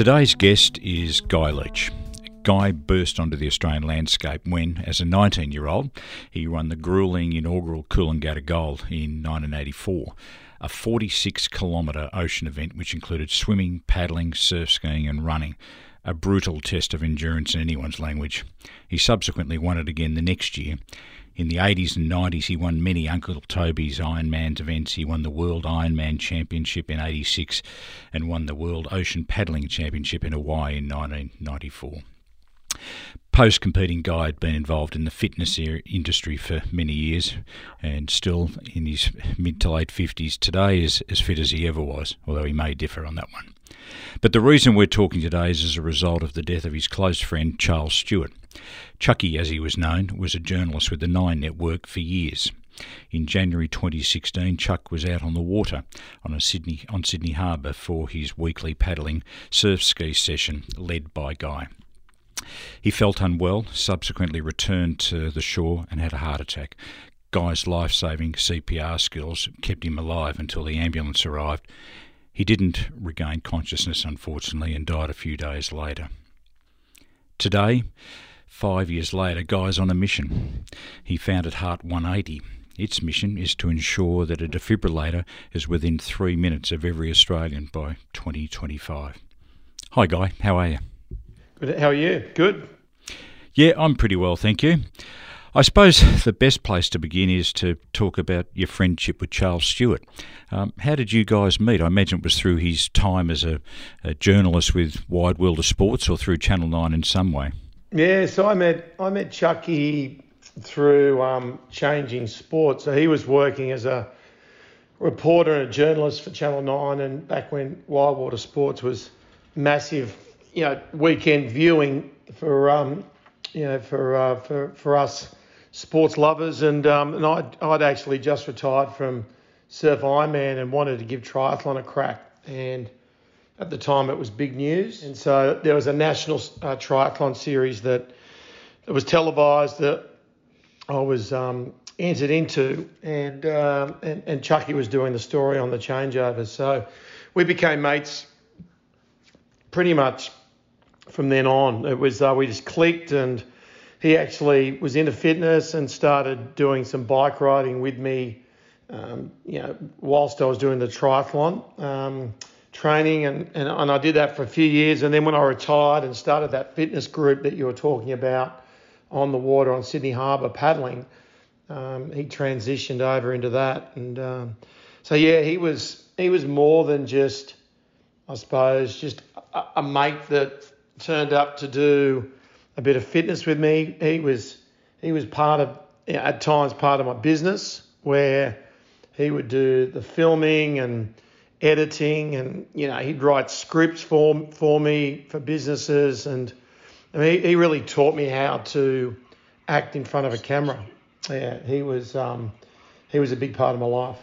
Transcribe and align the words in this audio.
Today's 0.00 0.34
guest 0.34 0.78
is 0.78 1.20
Guy 1.20 1.50
Leech. 1.50 1.92
Guy 2.42 2.72
burst 2.72 3.20
onto 3.20 3.36
the 3.36 3.46
Australian 3.46 3.82
landscape 3.82 4.40
when, 4.46 4.82
as 4.86 4.98
a 4.98 5.04
19 5.04 5.52
year 5.52 5.66
old, 5.66 5.90
he 6.30 6.48
won 6.48 6.70
the 6.70 6.74
grueling 6.74 7.34
inaugural 7.34 7.84
Coolangatta 7.84 8.46
Gold 8.46 8.86
in 8.88 9.22
1984, 9.22 10.14
a 10.62 10.70
46 10.70 11.48
kilometre 11.48 12.08
ocean 12.14 12.46
event 12.46 12.74
which 12.74 12.94
included 12.94 13.30
swimming, 13.30 13.82
paddling, 13.86 14.32
surf 14.32 14.70
skiing, 14.70 15.06
and 15.06 15.26
running. 15.26 15.54
A 16.02 16.14
brutal 16.14 16.62
test 16.62 16.94
of 16.94 17.02
endurance 17.02 17.54
in 17.54 17.60
anyone's 17.60 18.00
language. 18.00 18.46
He 18.88 18.96
subsequently 18.96 19.58
won 19.58 19.76
it 19.76 19.86
again 19.86 20.14
the 20.14 20.22
next 20.22 20.56
year. 20.56 20.78
In 21.36 21.48
the 21.48 21.56
80s 21.56 21.96
and 21.96 22.10
90s, 22.10 22.44
he 22.44 22.56
won 22.56 22.82
many 22.82 23.08
Uncle 23.08 23.40
Toby's 23.48 23.98
Ironman 23.98 24.60
events. 24.60 24.94
He 24.94 25.04
won 25.04 25.22
the 25.22 25.30
World 25.30 25.64
Ironman 25.64 26.18
Championship 26.18 26.90
in 26.90 27.00
86 27.00 27.62
and 28.12 28.28
won 28.28 28.46
the 28.46 28.54
World 28.54 28.88
Ocean 28.90 29.24
Paddling 29.24 29.68
Championship 29.68 30.24
in 30.24 30.32
Hawaii 30.32 30.76
in 30.76 30.88
1994. 30.88 32.02
Post 33.32 33.60
competing 33.60 34.02
Guy 34.02 34.26
had 34.26 34.40
been 34.40 34.54
involved 34.54 34.96
in 34.96 35.04
the 35.04 35.10
fitness 35.10 35.58
industry 35.58 36.36
for 36.36 36.62
many 36.72 36.92
years 36.92 37.36
and 37.80 38.10
still 38.10 38.50
in 38.74 38.86
his 38.86 39.10
mid 39.38 39.60
to 39.60 39.70
late 39.70 39.88
50s 39.88 40.38
today 40.38 40.82
is 40.82 41.02
as 41.08 41.20
fit 41.20 41.38
as 41.38 41.52
he 41.52 41.66
ever 41.66 41.80
was, 41.80 42.16
although 42.26 42.44
he 42.44 42.52
may 42.52 42.74
differ 42.74 43.06
on 43.06 43.14
that 43.14 43.32
one. 43.32 43.54
But 44.20 44.32
the 44.32 44.40
reason 44.40 44.74
we're 44.74 44.86
talking 44.86 45.20
today 45.20 45.50
is 45.50 45.64
as 45.64 45.76
a 45.76 45.82
result 45.82 46.22
of 46.22 46.34
the 46.34 46.42
death 46.42 46.64
of 46.64 46.72
his 46.72 46.88
close 46.88 47.20
friend 47.20 47.58
Charles 47.58 47.94
Stewart. 47.94 48.32
Chucky, 48.98 49.38
as 49.38 49.48
he 49.48 49.60
was 49.60 49.78
known, 49.78 50.18
was 50.18 50.34
a 50.34 50.40
journalist 50.40 50.90
with 50.90 51.00
the 51.00 51.08
Nine 51.08 51.40
Network 51.40 51.86
for 51.86 52.00
years. 52.00 52.52
In 53.10 53.26
January 53.26 53.68
2016, 53.68 54.56
Chuck 54.56 54.90
was 54.90 55.04
out 55.04 55.22
on 55.22 55.34
the 55.34 55.40
water 55.40 55.84
on 56.24 56.38
Sydney 56.40 56.82
on 56.88 57.04
Sydney 57.04 57.32
Harbour 57.32 57.72
for 57.72 58.08
his 58.08 58.38
weekly 58.38 58.74
paddling 58.74 59.22
surf 59.50 59.82
ski 59.82 60.12
session 60.12 60.64
led 60.76 61.12
by 61.12 61.34
Guy. 61.34 61.68
He 62.80 62.90
felt 62.90 63.20
unwell, 63.20 63.66
subsequently 63.72 64.40
returned 64.40 64.98
to 65.00 65.30
the 65.30 65.42
shore 65.42 65.84
and 65.90 66.00
had 66.00 66.12
a 66.12 66.18
heart 66.18 66.40
attack. 66.40 66.76
Guy's 67.30 67.66
life 67.66 67.92
saving 67.92 68.32
CPR 68.32 69.00
skills 69.00 69.48
kept 69.62 69.84
him 69.84 69.98
alive 69.98 70.38
until 70.38 70.64
the 70.64 70.78
ambulance 70.78 71.24
arrived. 71.24 71.66
He 72.32 72.44
didn't 72.44 72.88
regain 72.98 73.40
consciousness, 73.40 74.04
unfortunately, 74.04 74.74
and 74.74 74.86
died 74.86 75.10
a 75.10 75.14
few 75.14 75.36
days 75.36 75.72
later. 75.72 76.08
Today, 77.38 77.84
five 78.46 78.90
years 78.90 79.12
later, 79.12 79.42
Guy's 79.42 79.78
on 79.78 79.90
a 79.90 79.94
mission. 79.94 80.64
He 81.02 81.16
founded 81.16 81.54
Heart 81.54 81.84
180. 81.84 82.42
Its 82.78 83.02
mission 83.02 83.36
is 83.36 83.54
to 83.56 83.68
ensure 83.68 84.24
that 84.26 84.40
a 84.40 84.48
defibrillator 84.48 85.24
is 85.52 85.68
within 85.68 85.98
three 85.98 86.36
minutes 86.36 86.72
of 86.72 86.84
every 86.84 87.10
Australian 87.10 87.68
by 87.72 87.96
2025. 88.14 89.18
Hi, 89.92 90.06
Guy. 90.06 90.32
How 90.40 90.56
are 90.56 90.68
you? 90.68 90.78
Good. 91.58 91.78
How 91.78 91.88
are 91.88 91.94
you? 91.94 92.30
Good. 92.34 92.68
Yeah, 93.54 93.72
I'm 93.76 93.96
pretty 93.96 94.16
well, 94.16 94.36
thank 94.36 94.62
you. 94.62 94.78
I 95.52 95.62
suppose 95.62 96.22
the 96.22 96.32
best 96.32 96.62
place 96.62 96.88
to 96.90 96.98
begin 97.00 97.28
is 97.28 97.52
to 97.54 97.76
talk 97.92 98.18
about 98.18 98.46
your 98.54 98.68
friendship 98.68 99.20
with 99.20 99.30
Charles 99.30 99.64
Stewart. 99.64 100.04
Um, 100.52 100.72
how 100.78 100.94
did 100.94 101.12
you 101.12 101.24
guys 101.24 101.58
meet? 101.58 101.80
I 101.80 101.88
imagine 101.88 102.18
it 102.18 102.24
was 102.24 102.38
through 102.38 102.56
his 102.56 102.88
time 102.90 103.32
as 103.32 103.42
a, 103.42 103.60
a, 104.04 104.14
journalist 104.14 104.76
with 104.76 105.02
Wide 105.08 105.38
World 105.38 105.58
of 105.58 105.66
Sports 105.66 106.08
or 106.08 106.16
through 106.16 106.36
Channel 106.36 106.68
9 106.68 106.94
in 106.94 107.02
some 107.02 107.32
way. 107.32 107.50
Yeah, 107.90 108.26
so 108.26 108.48
I 108.48 108.54
met 108.54 108.94
I 109.00 109.10
met 109.10 109.32
Chucky 109.32 110.22
through 110.60 111.20
um, 111.20 111.58
changing 111.68 112.28
sports. 112.28 112.84
So 112.84 112.96
he 112.96 113.08
was 113.08 113.26
working 113.26 113.72
as 113.72 113.86
a 113.86 114.06
reporter 115.00 115.52
and 115.52 115.68
a 115.68 115.72
journalist 115.72 116.22
for 116.22 116.30
Channel 116.30 116.62
9 116.62 117.00
and 117.00 117.26
back 117.26 117.50
when 117.50 117.82
Wide 117.88 118.16
World 118.16 118.34
of 118.34 118.40
Sports 118.40 118.84
was 118.84 119.10
massive, 119.56 120.16
you 120.54 120.62
know, 120.62 120.80
weekend 120.92 121.50
viewing 121.50 122.08
for 122.36 122.70
um, 122.70 123.02
you 123.52 123.64
know, 123.64 123.80
for 123.80 124.14
uh, 124.14 124.36
for 124.36 124.68
for 124.76 124.96
us 124.96 125.34
sports 125.72 126.18
lovers, 126.18 126.62
and 126.62 126.86
um, 126.86 127.14
and 127.14 127.24
I'd, 127.24 127.56
I'd 127.62 127.82
actually 127.82 128.18
just 128.18 128.46
retired 128.46 128.92
from 128.92 129.24
Surf 129.68 130.00
Ironman 130.00 130.60
and 130.60 130.72
wanted 130.72 130.98
to 130.98 131.04
give 131.04 131.22
triathlon 131.22 131.78
a 131.78 131.82
crack, 131.82 132.20
and 132.46 132.90
at 133.58 133.70
the 133.70 133.78
time 133.78 134.10
it 134.10 134.18
was 134.18 134.30
big 134.30 134.56
news, 134.56 135.02
and 135.02 135.16
so 135.16 135.60
there 135.62 135.74
was 135.74 135.86
a 135.86 135.92
national 135.92 136.38
uh, 136.62 136.76
triathlon 136.76 137.36
series 137.36 137.82
that 137.82 138.10
that 138.86 138.92
was 138.92 139.04
televised 139.04 139.78
that 139.78 140.06
I 140.88 140.98
was 140.98 141.32
um, 141.32 141.72
entered 141.98 142.30
into, 142.30 142.88
and, 143.02 143.46
um, 143.46 143.96
and 144.02 144.22
and 144.26 144.42
Chucky 144.42 144.74
was 144.74 144.88
doing 144.88 145.12
the 145.12 145.18
story 145.18 145.58
on 145.58 145.70
the 145.70 145.78
changeovers, 145.78 146.48
so 146.48 146.86
we 147.34 147.44
became 147.44 147.80
mates 147.80 148.26
pretty 149.70 149.94
much 149.94 150.32
from 151.08 151.28
then 151.28 151.46
on. 151.46 151.86
It 151.86 151.98
was 151.98 152.22
uh, 152.22 152.34
we 152.36 152.46
just 152.46 152.64
clicked 152.64 153.12
and 153.12 153.42
he 154.00 154.16
actually 154.16 154.78
was 154.78 154.96
into 154.96 155.12
fitness 155.12 155.74
and 155.74 155.90
started 155.90 156.54
doing 156.54 156.84
some 156.84 157.04
bike 157.04 157.40
riding 157.40 157.82
with 157.82 157.98
me, 157.98 158.42
um, 158.88 159.30
you 159.44 159.60
know, 159.60 159.76
whilst 160.00 160.40
I 160.40 160.46
was 160.46 160.56
doing 160.56 160.78
the 160.78 160.86
triathlon 160.88 161.78
um, 161.78 162.34
training. 162.72 163.26
And, 163.26 163.50
and, 163.54 163.68
and 163.68 163.90
I 163.90 163.98
did 163.98 164.16
that 164.16 164.36
for 164.36 164.42
a 164.42 164.46
few 164.46 164.64
years. 164.64 165.02
And 165.02 165.12
then 165.12 165.26
when 165.26 165.34
I 165.34 165.42
retired 165.42 166.04
and 166.04 166.16
started 166.16 166.52
that 166.52 166.74
fitness 166.74 167.06
group 167.06 167.42
that 167.42 167.52
you 167.52 167.66
were 167.66 167.74
talking 167.74 168.12
about 168.12 168.64
on 169.10 169.32
the 169.32 169.38
water 169.38 169.72
on 169.72 169.82
Sydney 169.82 170.12
Harbour 170.12 170.48
paddling, 170.48 171.04
um, 171.68 172.10
he 172.10 172.24
transitioned 172.24 173.00
over 173.00 173.34
into 173.34 173.50
that. 173.50 173.92
And 173.96 174.18
um, 174.18 174.56
so, 175.02 175.14
yeah, 175.14 175.42
he 175.42 175.58
was, 175.58 176.04
he 176.16 176.30
was 176.30 176.46
more 176.46 176.84
than 176.86 177.06
just, 177.06 177.54
I 178.30 178.34
suppose, 178.34 178.98
just 178.98 179.20
a, 179.52 179.64
a 179.76 179.82
mate 179.82 180.26
that 180.30 180.64
turned 180.98 181.34
up 181.34 181.58
to 181.58 181.68
do 181.68 182.30
a 182.76 182.82
bit 182.82 182.96
of 182.96 183.04
fitness 183.04 183.46
with 183.46 183.58
me. 183.58 183.96
He 184.00 184.20
was 184.20 184.58
he 185.00 185.12
was 185.12 185.24
part 185.26 185.60
of 185.60 185.78
at 186.08 186.40
times 186.40 186.72
part 186.72 187.00
of 187.00 187.06
my 187.06 187.14
business 187.14 187.82
where 188.02 188.58
he 189.12 189.30
would 189.30 189.48
do 189.48 189.86
the 189.86 190.02
filming 190.02 190.78
and 190.78 191.14
editing 191.60 192.36
and 192.36 192.66
you 192.74 192.88
know 192.88 192.96
he'd 192.98 193.22
write 193.22 193.50
scripts 193.50 194.02
for 194.02 194.48
for 194.52 194.80
me 194.80 195.26
for 195.28 195.38
businesses 195.38 196.26
and 196.26 196.52
I 197.12 197.18
mean, 197.18 197.42
he 197.42 197.56
really 197.56 197.80
taught 197.80 198.14
me 198.14 198.26
how 198.26 198.58
to 198.58 199.16
act 199.66 199.96
in 199.96 200.04
front 200.04 200.26
of 200.26 200.34
a 200.34 200.38
camera. 200.38 200.84
Yeah, 201.28 201.58
he 201.64 201.82
was 201.82 202.14
um, 202.14 202.52
he 203.08 203.18
was 203.18 203.32
a 203.32 203.36
big 203.36 203.56
part 203.56 203.74
of 203.74 203.80
my 203.80 203.86
life. 203.86 204.18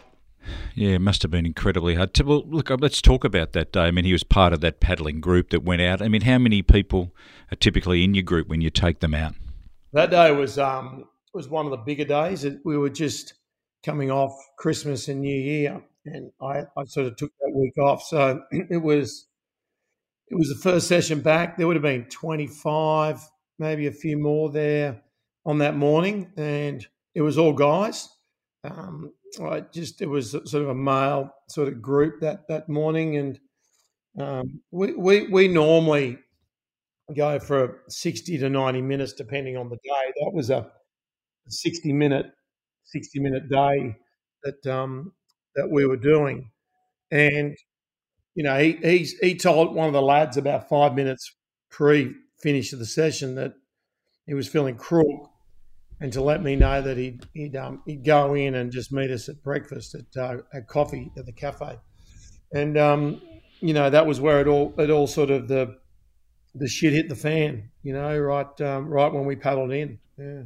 Yeah, 0.74 0.90
it 0.90 1.00
must 1.00 1.22
have 1.22 1.30
been 1.30 1.46
incredibly 1.46 1.94
hard. 1.94 2.14
To, 2.14 2.24
well, 2.24 2.44
look, 2.46 2.70
let's 2.70 3.02
talk 3.02 3.24
about 3.24 3.52
that 3.52 3.72
day. 3.72 3.82
I 3.82 3.90
mean, 3.90 4.04
he 4.04 4.12
was 4.12 4.24
part 4.24 4.52
of 4.52 4.60
that 4.60 4.80
paddling 4.80 5.20
group 5.20 5.50
that 5.50 5.62
went 5.62 5.82
out. 5.82 6.00
I 6.00 6.08
mean, 6.08 6.22
how 6.22 6.38
many 6.38 6.62
people 6.62 7.12
are 7.52 7.56
typically 7.56 8.04
in 8.04 8.14
your 8.14 8.22
group 8.22 8.48
when 8.48 8.60
you 8.60 8.70
take 8.70 9.00
them 9.00 9.14
out? 9.14 9.34
That 9.92 10.10
day 10.10 10.30
was 10.32 10.58
um, 10.58 11.04
was 11.34 11.48
one 11.48 11.66
of 11.66 11.70
the 11.70 11.78
bigger 11.78 12.04
days. 12.04 12.46
We 12.64 12.76
were 12.76 12.90
just 12.90 13.34
coming 13.84 14.10
off 14.10 14.32
Christmas 14.58 15.08
and 15.08 15.20
New 15.20 15.36
Year, 15.36 15.82
and 16.04 16.30
I, 16.40 16.64
I 16.76 16.84
sort 16.86 17.06
of 17.06 17.16
took 17.16 17.32
that 17.40 17.52
week 17.54 17.76
off. 17.78 18.02
So 18.02 18.42
it 18.50 18.82
was 18.82 19.26
it 20.28 20.34
was 20.36 20.48
the 20.48 20.60
first 20.62 20.88
session 20.88 21.20
back. 21.20 21.56
There 21.56 21.66
would 21.66 21.76
have 21.76 21.82
been 21.82 22.04
twenty 22.04 22.46
five, 22.46 23.20
maybe 23.58 23.86
a 23.86 23.92
few 23.92 24.16
more 24.18 24.50
there 24.50 25.02
on 25.46 25.58
that 25.58 25.76
morning, 25.76 26.32
and 26.36 26.86
it 27.14 27.22
was 27.22 27.38
all 27.38 27.52
guys. 27.52 28.08
Um, 28.64 29.12
I 29.40 29.60
just 29.72 30.00
it 30.00 30.06
was 30.06 30.30
sort 30.30 30.62
of 30.62 30.68
a 30.68 30.74
male 30.74 31.30
sort 31.48 31.68
of 31.68 31.82
group 31.82 32.20
that 32.20 32.48
that 32.48 32.68
morning, 32.68 33.16
and 33.16 33.40
um, 34.18 34.60
we, 34.70 34.92
we 34.94 35.26
we 35.28 35.48
normally 35.48 36.18
go 37.16 37.38
for 37.38 37.82
sixty 37.88 38.38
to 38.38 38.48
ninety 38.48 38.82
minutes 38.82 39.12
depending 39.12 39.56
on 39.56 39.68
the 39.68 39.76
day. 39.76 40.12
That 40.20 40.32
was 40.32 40.50
a 40.50 40.70
sixty 41.48 41.92
minute 41.92 42.26
sixty 42.84 43.20
minute 43.20 43.48
day 43.48 43.96
that 44.42 44.66
um, 44.66 45.12
that 45.54 45.68
we 45.70 45.86
were 45.86 45.96
doing, 45.96 46.50
and 47.10 47.56
you 48.34 48.44
know 48.44 48.58
he 48.58 48.78
he's, 48.82 49.12
he 49.18 49.34
told 49.36 49.74
one 49.74 49.86
of 49.86 49.92
the 49.92 50.02
lads 50.02 50.36
about 50.36 50.68
five 50.68 50.94
minutes 50.94 51.34
pre 51.70 52.14
finish 52.40 52.72
of 52.72 52.78
the 52.78 52.86
session 52.86 53.34
that 53.34 53.52
he 54.26 54.34
was 54.34 54.48
feeling 54.48 54.76
crook 54.76 55.27
and 56.00 56.12
to 56.12 56.22
let 56.22 56.42
me 56.42 56.56
know 56.56 56.80
that 56.82 56.96
he'd 56.96 57.26
he'd, 57.34 57.56
um, 57.56 57.82
he'd 57.86 58.04
go 58.04 58.34
in 58.34 58.54
and 58.54 58.70
just 58.70 58.92
meet 58.92 59.10
us 59.10 59.28
at 59.28 59.42
breakfast 59.42 59.94
at 59.94 60.16
uh, 60.16 60.36
coffee 60.66 61.10
at 61.16 61.26
the 61.26 61.32
cafe, 61.32 61.78
and 62.52 62.76
um, 62.78 63.20
you 63.60 63.74
know 63.74 63.90
that 63.90 64.06
was 64.06 64.20
where 64.20 64.40
it 64.40 64.46
all 64.46 64.74
it 64.78 64.90
all 64.90 65.06
sort 65.06 65.30
of 65.30 65.48
the 65.48 65.78
the 66.54 66.68
shit 66.68 66.92
hit 66.92 67.08
the 67.08 67.16
fan, 67.16 67.70
you 67.82 67.92
know, 67.92 68.16
right 68.18 68.60
um, 68.60 68.88
right 68.88 69.12
when 69.12 69.24
we 69.24 69.36
paddled 69.36 69.72
in. 69.72 69.98
Yeah. 70.18 70.42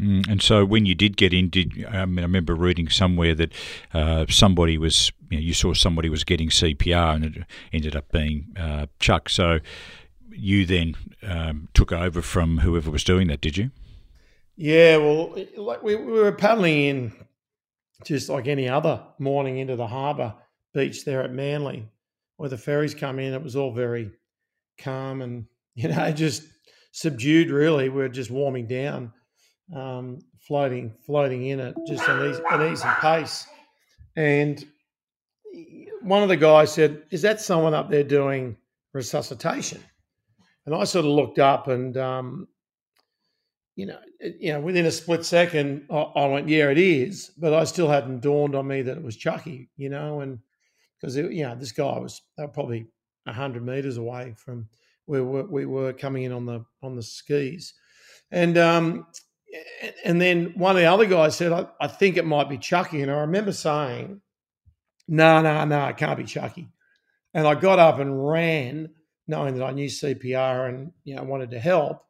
Mm, 0.00 0.28
and 0.28 0.42
so, 0.42 0.64
when 0.64 0.86
you 0.86 0.94
did 0.94 1.16
get 1.16 1.32
in, 1.32 1.48
did 1.50 1.84
I, 1.88 2.04
mean, 2.04 2.18
I 2.18 2.22
remember 2.22 2.54
reading 2.54 2.88
somewhere 2.88 3.34
that 3.36 3.52
uh, 3.92 4.26
somebody 4.28 4.76
was, 4.76 5.12
you, 5.30 5.38
know, 5.38 5.42
you 5.42 5.54
saw 5.54 5.72
somebody 5.72 6.08
was 6.08 6.24
getting 6.24 6.48
CPR, 6.48 7.14
and 7.14 7.24
it 7.24 7.44
ended 7.72 7.94
up 7.94 8.10
being 8.10 8.56
uh, 8.58 8.86
Chuck. 8.98 9.28
So, 9.28 9.60
you 10.30 10.66
then 10.66 10.96
um, 11.22 11.68
took 11.74 11.92
over 11.92 12.22
from 12.22 12.58
whoever 12.58 12.90
was 12.90 13.04
doing 13.04 13.28
that, 13.28 13.40
did 13.40 13.56
you? 13.56 13.70
Yeah, 14.56 14.98
well, 14.98 15.36
like 15.56 15.82
we, 15.82 15.96
we 15.96 16.12
were 16.12 16.32
paddling 16.32 16.82
in 16.84 17.12
just 18.04 18.28
like 18.28 18.46
any 18.46 18.68
other 18.68 19.02
morning 19.18 19.58
into 19.58 19.76
the 19.76 19.86
harbour 19.86 20.34
beach 20.72 21.04
there 21.04 21.22
at 21.22 21.32
Manly, 21.32 21.88
where 22.36 22.48
the 22.48 22.58
ferries 22.58 22.94
come 22.94 23.18
in. 23.18 23.34
It 23.34 23.42
was 23.42 23.56
all 23.56 23.72
very 23.72 24.12
calm 24.78 25.22
and 25.22 25.46
you 25.74 25.88
know 25.88 26.12
just 26.12 26.44
subdued. 26.92 27.50
Really, 27.50 27.88
we 27.88 28.02
are 28.02 28.08
just 28.08 28.30
warming 28.30 28.68
down, 28.68 29.12
um, 29.74 30.20
floating, 30.46 30.94
floating 31.04 31.46
in 31.46 31.58
it, 31.58 31.74
just 31.86 32.08
an 32.08 32.30
easy, 32.30 32.42
an 32.50 32.72
easy 32.72 32.88
pace. 33.00 33.46
And 34.16 34.64
one 36.02 36.22
of 36.22 36.28
the 36.28 36.36
guys 36.36 36.72
said, 36.72 37.02
"Is 37.10 37.22
that 37.22 37.40
someone 37.40 37.74
up 37.74 37.90
there 37.90 38.04
doing 38.04 38.56
resuscitation?" 38.92 39.82
And 40.66 40.74
I 40.76 40.84
sort 40.84 41.04
of 41.04 41.10
looked 41.10 41.40
up, 41.40 41.66
and 41.66 41.96
um, 41.96 42.48
you 43.76 43.86
know, 43.86 43.98
you 44.20 44.52
know, 44.52 44.60
within 44.60 44.86
a 44.86 44.90
split 44.90 45.24
second, 45.24 45.86
I, 45.90 45.96
I, 45.96 46.26
went, 46.26 46.48
"Yeah, 46.48 46.70
it 46.70 46.78
is," 46.78 47.30
but 47.36 47.52
I 47.52 47.64
still 47.64 47.88
hadn't 47.88 48.20
dawned 48.20 48.54
on 48.54 48.66
me 48.66 48.82
that 48.82 48.96
it 48.96 49.02
was 49.02 49.16
Chucky, 49.16 49.68
you 49.76 49.88
know, 49.88 50.20
and 50.20 50.38
because 51.00 51.16
you 51.16 51.42
know 51.42 51.54
this 51.54 51.72
guy 51.72 51.98
was 51.98 52.22
probably 52.36 52.86
hundred 53.26 53.64
meters 53.64 53.96
away 53.96 54.34
from 54.36 54.68
where 55.06 55.24
we 55.24 55.66
were 55.66 55.92
coming 55.92 56.24
in 56.24 56.32
on 56.32 56.46
the 56.46 56.64
on 56.82 56.94
the 56.94 57.02
skis, 57.02 57.74
and 58.30 58.56
um, 58.56 59.06
and 60.04 60.20
then 60.20 60.52
one 60.56 60.76
of 60.76 60.82
the 60.82 60.86
other 60.86 61.06
guys 61.06 61.36
said, 61.36 61.52
I, 61.52 61.66
I 61.80 61.86
think 61.86 62.16
it 62.16 62.26
might 62.26 62.48
be 62.48 62.58
Chucky. 62.58 63.02
And 63.02 63.10
I 63.10 63.20
remember 63.20 63.52
saying, 63.52 64.20
no, 65.06 65.42
no, 65.42 65.64
no, 65.64 65.86
it 65.86 65.96
can't 65.96 66.18
be 66.18 66.24
Chucky. 66.24 66.68
And 67.32 67.46
I 67.46 67.54
got 67.54 67.78
up 67.78 67.98
and 67.98 68.26
ran, 68.26 68.90
knowing 69.26 69.56
that 69.56 69.64
I 69.64 69.72
knew 69.72 69.88
CPR 69.88 70.68
and 70.68 70.92
you 71.04 71.16
know 71.16 71.24
wanted 71.24 71.50
to 71.50 71.58
help. 71.58 72.03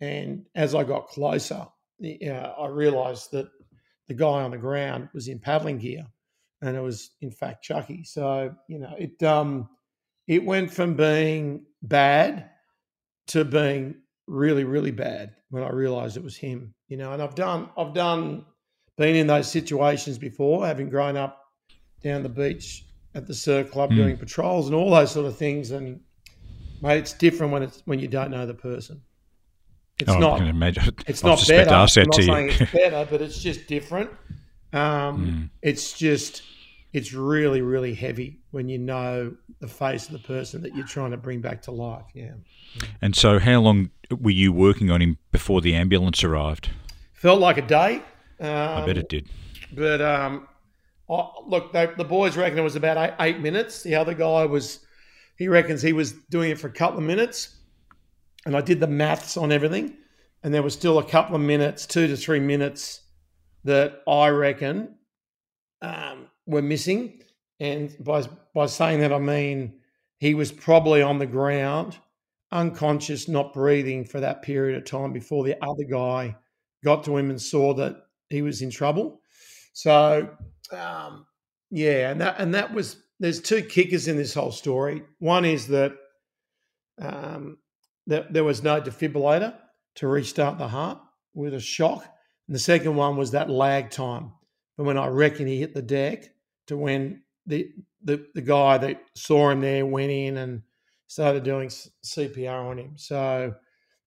And 0.00 0.46
as 0.54 0.74
I 0.74 0.84
got 0.84 1.08
closer, 1.08 1.66
know, 2.00 2.54
I 2.58 2.68
realised 2.68 3.30
that 3.32 3.48
the 4.08 4.14
guy 4.14 4.42
on 4.42 4.50
the 4.50 4.58
ground 4.58 5.08
was 5.14 5.28
in 5.28 5.38
paddling 5.38 5.78
gear, 5.78 6.06
and 6.62 6.76
it 6.76 6.80
was 6.80 7.10
in 7.20 7.30
fact 7.30 7.64
Chucky. 7.64 8.04
So 8.04 8.54
you 8.68 8.78
know, 8.78 8.94
it 8.98 9.22
um, 9.22 9.68
it 10.26 10.44
went 10.44 10.70
from 10.70 10.94
being 10.94 11.64
bad 11.82 12.50
to 13.28 13.44
being 13.44 13.96
really, 14.26 14.64
really 14.64 14.90
bad 14.90 15.34
when 15.50 15.62
I 15.62 15.70
realised 15.70 16.16
it 16.16 16.24
was 16.24 16.36
him. 16.36 16.74
You 16.88 16.96
know, 16.96 17.12
and 17.12 17.22
I've 17.22 17.34
done, 17.34 17.70
I've 17.76 17.94
done, 17.94 18.44
been 18.96 19.16
in 19.16 19.26
those 19.26 19.50
situations 19.50 20.18
before, 20.18 20.66
having 20.66 20.88
grown 20.88 21.16
up 21.16 21.42
down 22.02 22.22
the 22.22 22.28
beach 22.28 22.84
at 23.14 23.26
the 23.26 23.34
surf 23.34 23.70
club 23.70 23.90
mm. 23.90 23.96
doing 23.96 24.16
patrols 24.16 24.66
and 24.66 24.74
all 24.74 24.90
those 24.90 25.10
sort 25.10 25.26
of 25.26 25.36
things. 25.36 25.70
And 25.70 26.00
mate, 26.82 26.98
it's 26.98 27.12
different 27.12 27.52
when 27.52 27.62
it's 27.62 27.82
when 27.84 27.98
you 27.98 28.08
don't 28.08 28.30
know 28.30 28.46
the 28.46 28.54
person. 28.54 29.00
It's 29.98 30.10
oh, 30.10 30.18
not. 30.18 30.40
It's 31.06 31.24
not 31.24 31.46
better. 31.48 31.70
I'm 31.70 31.76
not 31.76 31.90
saying 31.90 32.50
it's 32.50 32.72
better, 32.72 33.06
but 33.10 33.22
it's 33.22 33.40
just 33.40 33.66
different. 33.66 34.10
Um, 34.72 34.78
mm. 35.26 35.50
It's 35.62 35.96
just 35.96 36.42
it's 36.92 37.12
really 37.12 37.62
really 37.62 37.94
heavy 37.94 38.40
when 38.50 38.68
you 38.68 38.78
know 38.78 39.34
the 39.60 39.68
face 39.68 40.06
of 40.06 40.12
the 40.12 40.18
person 40.26 40.62
that 40.62 40.74
you're 40.74 40.86
trying 40.86 41.12
to 41.12 41.16
bring 41.16 41.40
back 41.40 41.62
to 41.62 41.70
life. 41.70 42.04
Yeah. 42.14 42.32
And 43.00 43.16
so, 43.16 43.38
how 43.38 43.60
long 43.60 43.90
were 44.10 44.30
you 44.30 44.52
working 44.52 44.90
on 44.90 45.00
him 45.00 45.18
before 45.32 45.60
the 45.60 45.74
ambulance 45.74 46.22
arrived? 46.22 46.70
Felt 47.14 47.40
like 47.40 47.56
a 47.56 47.62
day. 47.62 48.02
Um, 48.38 48.48
I 48.48 48.86
bet 48.86 48.98
it 48.98 49.08
did. 49.08 49.28
But 49.72 50.00
um, 50.02 50.46
I, 51.08 51.28
look, 51.46 51.72
they, 51.72 51.86
the 51.96 52.04
boys 52.04 52.36
reckon 52.36 52.58
it 52.58 52.62
was 52.62 52.76
about 52.76 52.96
eight, 52.98 53.14
eight 53.20 53.40
minutes. 53.40 53.82
The 53.82 53.94
other 53.94 54.14
guy 54.14 54.44
was, 54.44 54.80
he 55.36 55.48
reckons 55.48 55.80
he 55.80 55.92
was 55.92 56.12
doing 56.30 56.50
it 56.50 56.58
for 56.58 56.68
a 56.68 56.72
couple 56.72 56.98
of 56.98 57.04
minutes. 57.04 57.56
And 58.46 58.56
I 58.56 58.62
did 58.62 58.80
the 58.80 58.86
maths 58.86 59.36
on 59.36 59.52
everything. 59.52 59.94
And 60.42 60.54
there 60.54 60.62
was 60.62 60.72
still 60.72 60.98
a 60.98 61.04
couple 61.04 61.36
of 61.36 61.42
minutes, 61.42 61.84
two 61.84 62.06
to 62.06 62.16
three 62.16 62.40
minutes, 62.40 63.02
that 63.64 64.02
I 64.08 64.28
reckon 64.28 64.94
um, 65.82 66.28
were 66.46 66.62
missing. 66.62 67.20
And 67.60 67.94
by, 68.00 68.24
by 68.54 68.66
saying 68.66 69.00
that, 69.00 69.12
I 69.12 69.18
mean 69.18 69.80
he 70.18 70.34
was 70.34 70.52
probably 70.52 71.02
on 71.02 71.18
the 71.18 71.26
ground 71.26 71.98
unconscious, 72.52 73.28
not 73.28 73.52
breathing 73.52 74.04
for 74.04 74.20
that 74.20 74.42
period 74.42 74.76
of 74.76 74.84
time 74.84 75.12
before 75.12 75.44
the 75.44 75.56
other 75.62 75.84
guy 75.84 76.36
got 76.84 77.04
to 77.04 77.16
him 77.16 77.30
and 77.30 77.40
saw 77.40 77.74
that 77.74 77.96
he 78.30 78.42
was 78.42 78.62
in 78.62 78.70
trouble. 78.70 79.20
So, 79.72 80.30
um, 80.72 81.26
yeah, 81.70 82.10
and 82.10 82.20
that 82.20 82.36
and 82.38 82.54
that 82.54 82.72
was 82.72 82.96
there's 83.18 83.40
two 83.40 83.62
kickers 83.62 84.08
in 84.08 84.16
this 84.16 84.34
whole 84.34 84.52
story. 84.52 85.02
One 85.18 85.44
is 85.44 85.66
that 85.68 85.92
um, 87.00 87.58
that 88.06 88.32
there 88.32 88.44
was 88.44 88.62
no 88.62 88.80
defibrillator 88.80 89.54
to 89.96 90.08
restart 90.08 90.58
the 90.58 90.68
heart 90.68 90.98
with 91.34 91.54
a 91.54 91.60
shock, 91.60 92.04
and 92.46 92.54
the 92.54 92.60
second 92.60 92.96
one 92.96 93.16
was 93.16 93.32
that 93.32 93.50
lag 93.50 93.90
time 93.90 94.32
from 94.76 94.86
when 94.86 94.98
I 94.98 95.08
reckon 95.08 95.46
he 95.46 95.58
hit 95.58 95.74
the 95.74 95.82
deck 95.82 96.24
to 96.66 96.76
when 96.76 97.22
the 97.46 97.70
the, 98.02 98.24
the 98.34 98.42
guy 98.42 98.78
that 98.78 99.00
saw 99.14 99.50
him 99.50 99.60
there 99.60 99.84
went 99.84 100.12
in 100.12 100.36
and 100.36 100.62
started 101.08 101.42
doing 101.42 101.68
CPR 101.68 102.70
on 102.70 102.78
him. 102.78 102.92
So 102.96 103.54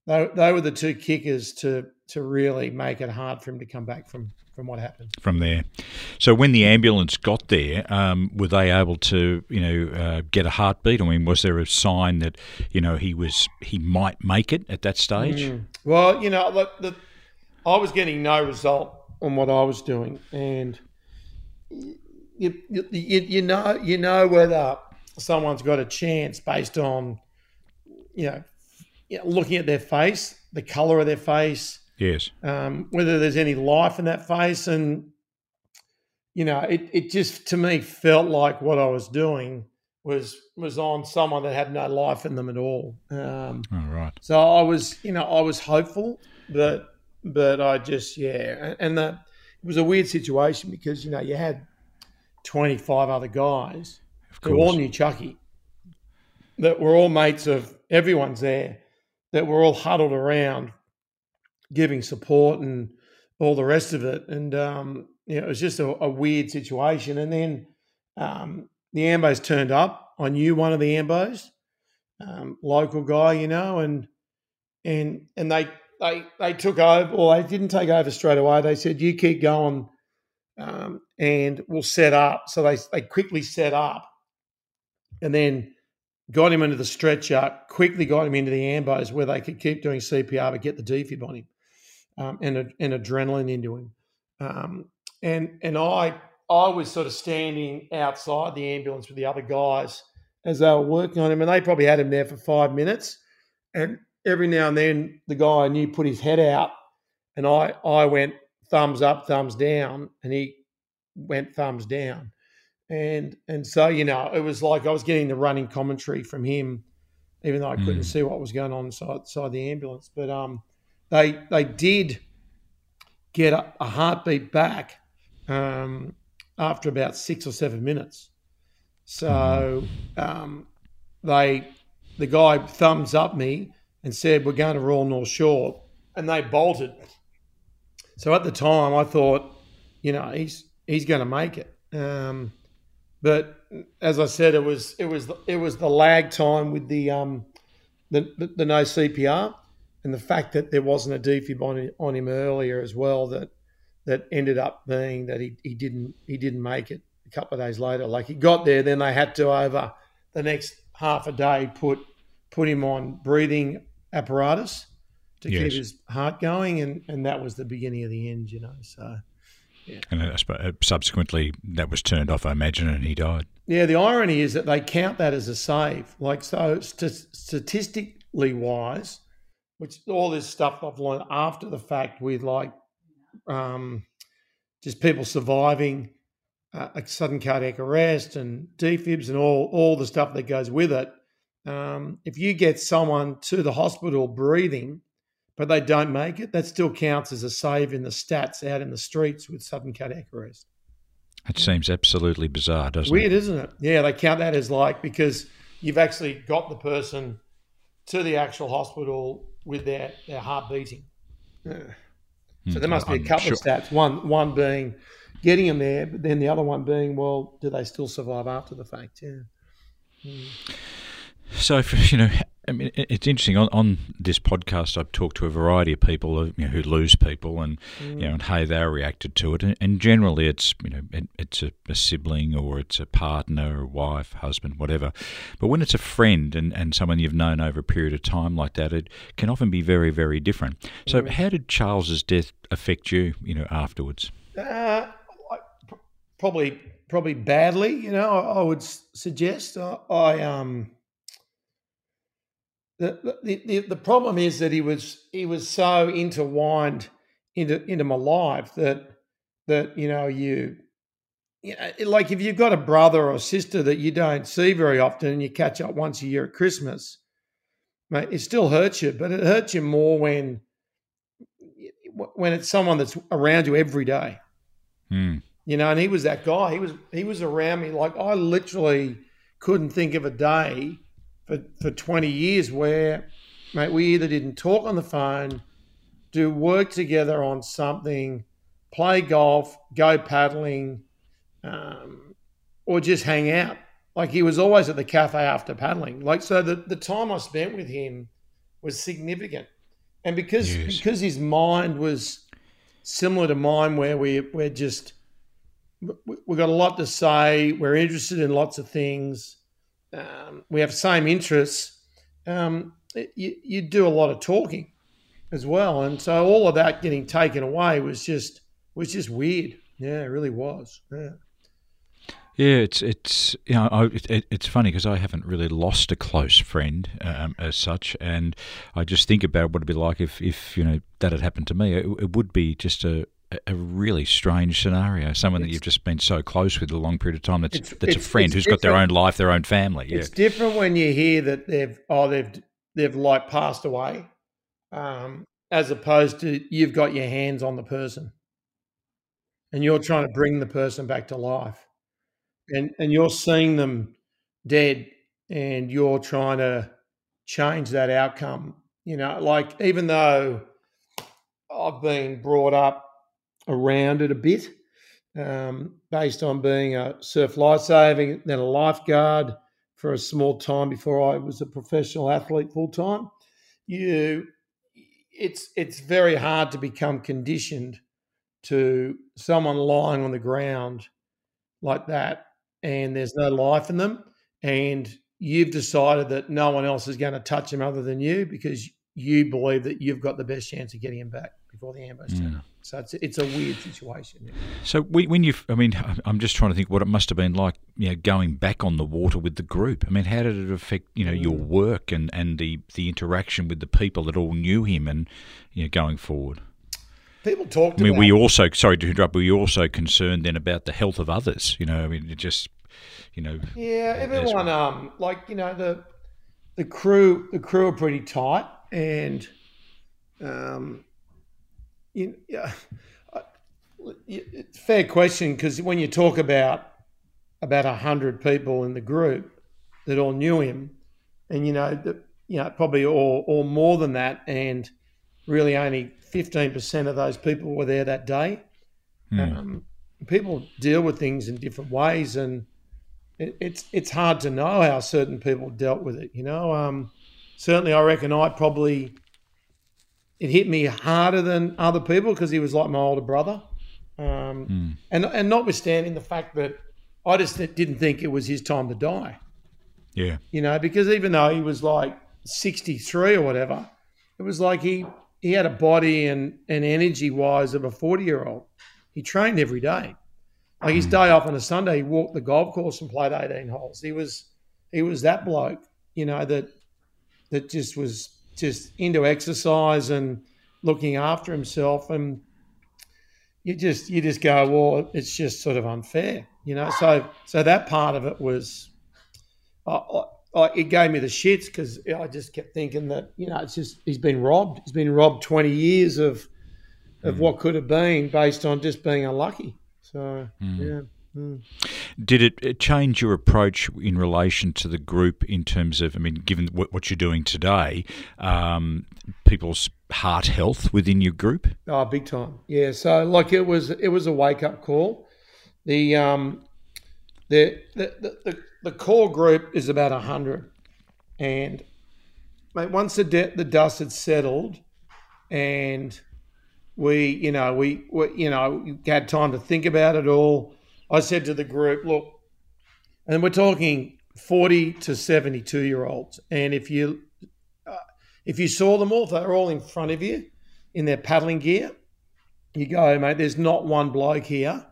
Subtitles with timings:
[0.07, 3.65] they, they were the two kickers to to really make it hard for him to
[3.65, 5.63] come back from from what happened from there.
[6.19, 10.45] So when the ambulance got there, um, were they able to you know uh, get
[10.45, 11.01] a heartbeat?
[11.01, 12.37] I mean, was there a sign that
[12.71, 15.43] you know he was he might make it at that stage?
[15.43, 15.63] Mm.
[15.85, 16.93] Well, you know, look, the,
[17.65, 20.77] I was getting no result on what I was doing, and
[21.69, 24.77] you, you, you know you know whether
[25.17, 27.17] someone's got a chance based on,
[28.13, 28.43] you know,
[29.23, 31.79] looking at their face, the color of their face.
[31.99, 32.31] Yes.
[32.43, 34.67] Um, whether there's any life in that face.
[34.67, 35.11] And,
[36.33, 39.65] you know, it, it just to me felt like what I was doing
[40.03, 42.95] was was on someone that had no life in them at all.
[43.11, 44.13] Um, all right.
[44.21, 46.19] So I was, you know, I was hopeful,
[46.49, 49.13] but but I just yeah, and that
[49.61, 51.67] it was a weird situation because you know you had
[52.43, 53.99] twenty five other guys
[54.41, 55.37] who all knew Chucky,
[56.57, 58.79] that were all mates of everyone's there,
[59.33, 60.71] that were all huddled around
[61.73, 62.89] giving support and
[63.39, 64.27] all the rest of it.
[64.27, 67.17] And, um, you know, it was just a, a weird situation.
[67.17, 67.67] And then
[68.17, 70.13] um, the Ambos turned up.
[70.19, 71.47] I knew one of the Ambos,
[72.19, 74.07] um, local guy, you know, and
[74.83, 78.61] and and they they they took over, or they didn't take over straight away.
[78.61, 79.87] They said, "You keep going,
[80.57, 84.09] um, and we'll set up." So they they quickly set up,
[85.21, 85.73] and then
[86.31, 89.81] got him into the stretcher, quickly got him into the ambos where they could keep
[89.81, 91.47] doing CPR but get the defib on him
[92.19, 93.91] um, and, and adrenaline into him.
[94.39, 94.85] Um,
[95.23, 96.15] and and I
[96.49, 100.03] I was sort of standing outside the ambulance with the other guys
[100.45, 103.17] as they were working on him, and they probably had him there for five minutes.
[103.73, 106.71] And every now and then, the guy I knew put his head out,
[107.35, 108.35] and I I went
[108.69, 110.55] thumbs up, thumbs down, and he
[111.15, 112.31] went thumbs down
[112.89, 116.43] and and so you know it was like I was getting the running commentary from
[116.43, 116.83] him,
[117.43, 118.05] even though I couldn't mm.
[118.05, 120.09] see what was going on inside, inside the ambulance.
[120.15, 120.61] But um,
[121.09, 122.19] they they did
[123.33, 124.99] get a, a heartbeat back
[125.47, 126.15] um,
[126.57, 128.29] after about six or seven minutes.
[129.05, 129.83] So
[130.17, 130.67] um,
[131.23, 131.67] they
[132.17, 133.73] the guy thumbs up me
[134.03, 135.81] and said we're going to Royal North Shore,
[136.15, 136.93] and they bolted.
[138.17, 139.51] So at the time I thought,
[140.01, 141.75] you know, he's he's going to make it.
[141.93, 142.53] Um,
[143.21, 143.65] but
[144.01, 147.45] as I said, it was it was it was the lag time with the um,
[148.11, 149.55] the, the, the no CPR
[150.03, 153.49] and the fact that there wasn't a defib on, on him earlier as well that
[154.05, 157.65] that ended up being that he, he didn't he didn't make it a couple of
[157.65, 158.07] days later.
[158.07, 159.93] Like he got there, then they had to over
[160.33, 161.99] the next half a day put
[162.49, 164.87] put him on breathing apparatus
[165.41, 165.63] to yes.
[165.63, 168.75] keep his heart going, and and that was the beginning of the end, you know.
[168.81, 169.17] So.
[169.85, 170.01] Yeah.
[170.11, 173.47] And uh, subsequently, that was turned off, I imagine, and he died.
[173.65, 176.15] Yeah, the irony is that they count that as a save.
[176.19, 179.21] Like, so st- statistically wise,
[179.79, 182.71] which all this stuff I've learned after the fact with like
[183.47, 184.03] um,
[184.83, 186.11] just people surviving
[186.73, 190.91] uh, a sudden cardiac arrest and defibs and all all the stuff that goes with
[190.91, 191.11] it.
[191.65, 195.01] Um, if you get someone to the hospital breathing,
[195.57, 198.81] but they don't make it, that still counts as a save in the stats out
[198.81, 200.67] in the streets with sudden cardiac arrest.
[201.47, 203.29] It seems absolutely bizarre, doesn't Weird, it?
[203.29, 203.69] Weird, isn't it?
[203.79, 205.47] Yeah, they count that as like because
[205.79, 207.39] you've actually got the person
[208.07, 211.03] to the actual hospital with their, their heart beating.
[211.63, 211.73] Yeah.
[212.67, 213.53] So hmm, there must be a couple sure.
[213.53, 213.91] of stats.
[213.91, 214.95] One one being
[215.43, 218.75] getting them there, but then the other one being, well, do they still survive after
[218.75, 219.21] the fact?
[219.21, 219.43] Yeah.
[220.25, 220.45] Mm.
[221.51, 222.29] So, you know,
[222.69, 223.57] I mean, it's interesting.
[223.57, 227.15] On, on this podcast, I've talked to a variety of people you know, who lose
[227.15, 228.21] people, and mm.
[228.21, 229.63] you know, and how they reacted to it.
[229.63, 233.81] And, and generally, it's you know, it, it's a, a, sibling or it's a partner,
[233.81, 235.11] or wife, husband, whatever.
[235.59, 238.55] But when it's a friend and, and someone you've known over a period of time
[238.55, 240.89] like that, it can often be very, very different.
[241.07, 241.29] So, mm.
[241.29, 243.33] how did Charles's death affect you?
[243.41, 244.31] You know, afterwards.
[244.55, 245.07] Uh,
[246.37, 247.95] probably, probably badly.
[247.95, 249.75] You know, I, I would suggest.
[249.75, 250.91] I, I um
[252.99, 257.07] the, the, the problem is that he was he was so intertwined
[257.55, 259.11] into into my life that
[259.67, 260.75] that you know you
[261.61, 264.99] you know, like if you've got a brother or sister that you don't see very
[264.99, 267.17] often and you catch up once a year at Christmas,
[268.09, 270.61] mate, it still hurts you, but it hurts you more when
[272.35, 274.39] when it's someone that's around you every day.
[275.11, 275.41] Mm.
[275.65, 276.73] You know, and he was that guy.
[276.73, 279.17] He was he was around me like I literally
[279.59, 280.99] couldn't think of a day
[281.49, 283.27] for, for 20 years where,
[283.73, 285.61] mate, we either didn't talk on the phone,
[286.31, 288.45] do work together on something,
[288.93, 291.01] play golf, go paddling,
[291.63, 292.35] um,
[292.85, 293.77] or just hang out.
[294.15, 296.19] Like he was always at the cafe after paddling.
[296.19, 298.29] Like so, the, the time I spent with him
[298.81, 299.67] was significant,
[300.23, 300.97] and because yes.
[300.97, 302.45] because his mind was
[303.03, 305.13] similar to mine, where we we're just
[306.01, 309.58] we've got a lot to say, we're interested in lots of things
[310.13, 311.97] um, we have same interests,
[312.47, 312.93] um,
[313.35, 314.91] you, you do a lot of talking
[315.51, 318.61] as well, and so all of that getting taken away was just
[318.95, 319.77] was just weird.
[319.97, 321.01] Yeah, it really was.
[321.11, 321.29] Yeah.
[322.55, 326.15] Yeah, it's it's you know I, it, it's funny because I haven't really lost a
[326.17, 328.53] close friend um, as such, and
[328.95, 331.67] I just think about what it'd be like if if you know that had happened
[331.67, 331.93] to me.
[331.93, 333.25] It, it would be just a
[333.65, 335.33] a really strange scenario.
[335.33, 337.61] Someone it's, that you've just been so close with a long period of time.
[337.61, 340.07] That's it's, that's it's, a friend who's got their own life, their own family.
[340.09, 340.19] Yeah.
[340.19, 342.51] It's different when you hear that they've oh they've
[342.95, 344.25] they've like passed away,
[344.91, 348.31] um, as opposed to you've got your hands on the person,
[349.71, 351.87] and you're trying to bring the person back to life,
[352.69, 354.15] and and you're seeing them
[354.67, 355.07] dead,
[355.49, 356.91] and you're trying to
[357.47, 358.75] change that outcome.
[359.05, 360.61] You know, like even though
[361.71, 363.08] I've been brought up
[363.69, 364.67] around it a bit
[365.37, 369.53] um, based on being a surf lifesaving, then a lifeguard
[369.95, 373.29] for a small time before I was a professional athlete full time.
[373.87, 374.47] You,
[375.31, 377.99] it's it's very hard to become conditioned
[378.63, 381.07] to someone lying on the ground
[381.81, 382.47] like that,
[382.83, 384.23] and there's no life in them,
[384.63, 388.45] and you've decided that no one else is going to touch them other than you
[388.45, 392.01] because you believe that you've got the best chance of getting him back before the
[392.03, 392.65] ambulance turn up.
[392.81, 394.51] So it's it's a weird situation.
[394.83, 395.93] So when you, I mean,
[396.25, 398.83] I'm just trying to think what it must have been like, you know, going back
[398.83, 400.05] on the water with the group.
[400.07, 401.43] I mean, how did it affect, you know, mm.
[401.43, 405.29] your work and and the the interaction with the people that all knew him and
[405.73, 406.61] you know going forward.
[407.43, 408.01] People talked.
[408.01, 409.35] I mean, we also sorry to interrupt.
[409.35, 411.77] Were you also concerned then about the health of others?
[411.79, 412.69] You know, I mean, it just,
[413.33, 413.59] you know.
[413.75, 414.67] Yeah, everyone.
[414.67, 416.03] Um, like you know the
[416.75, 417.47] the crew.
[417.51, 419.47] The crew are pretty tight, and
[420.41, 421.05] um,
[422.13, 422.71] you, yeah,
[424.73, 426.91] fair question because when you talk about
[427.61, 429.61] about a hundred people in the group
[430.05, 430.89] that all knew him,
[431.49, 434.89] and you know that you know probably or or more than that, and
[435.47, 438.61] really only fifteen percent of those people were there that day.
[439.31, 439.57] Mm.
[439.57, 439.85] Um,
[440.27, 442.65] people deal with things in different ways, and
[443.37, 446.31] it, it's it's hard to know how certain people dealt with it.
[446.33, 447.11] You know, um,
[447.57, 449.13] certainly I reckon I probably
[450.39, 453.61] it hit me harder than other people because he was like my older brother,
[454.17, 454.93] um, mm.
[455.11, 456.77] and and notwithstanding the fact that
[457.25, 459.37] I just didn't think it was his time to die.
[460.13, 463.89] Yeah, you know, because even though he was like sixty three or whatever,
[464.37, 465.05] it was like he
[465.41, 468.63] he had a body and and energy wise of a forty year old.
[469.13, 470.15] He trained every day.
[470.81, 471.11] Like his hmm.
[471.11, 474.01] day off on a Sunday, he walked the golf course and played eighteen holes.
[474.01, 474.45] He was
[474.91, 475.83] he was that bloke,
[476.15, 476.69] you know, that
[477.51, 480.41] that just was just into exercise and
[480.83, 482.41] looking after himself and
[483.63, 487.61] you just you just go well it's just sort of unfair you know so so
[487.63, 488.89] that part of it was
[490.53, 493.99] it gave me the shits because I just kept thinking that you know it's just
[494.05, 496.47] he's been robbed he's been robbed 20 years of
[497.23, 497.39] of mm.
[497.39, 500.79] what could have been based on just being unlucky so mm.
[500.79, 501.01] yeah
[501.33, 506.35] Did it change your approach in relation to the group in terms of, I mean,
[506.35, 508.03] given what you're doing today,
[508.39, 509.05] um,
[509.45, 511.67] people's heart health within your group?
[511.87, 512.59] Oh, big time.
[512.67, 512.91] Yeah.
[512.91, 515.27] So, like, it was it was a wake up call.
[515.85, 516.63] The um,
[517.49, 520.71] the the the, the core group is about hundred,
[521.37, 521.83] and
[522.73, 524.79] mate, once the de- the dust had settled,
[525.51, 526.19] and
[526.95, 530.75] we, you know, we, we you know, had time to think about it all
[531.11, 532.39] I said to the group, look,
[533.27, 536.39] and we're talking 40 to 72 year olds.
[536.51, 537.21] And if you
[537.87, 537.95] uh,
[538.45, 540.45] if you saw them all, they're all in front of you
[540.93, 541.91] in their paddling gear.
[542.75, 544.85] You go, mate, there's not one bloke here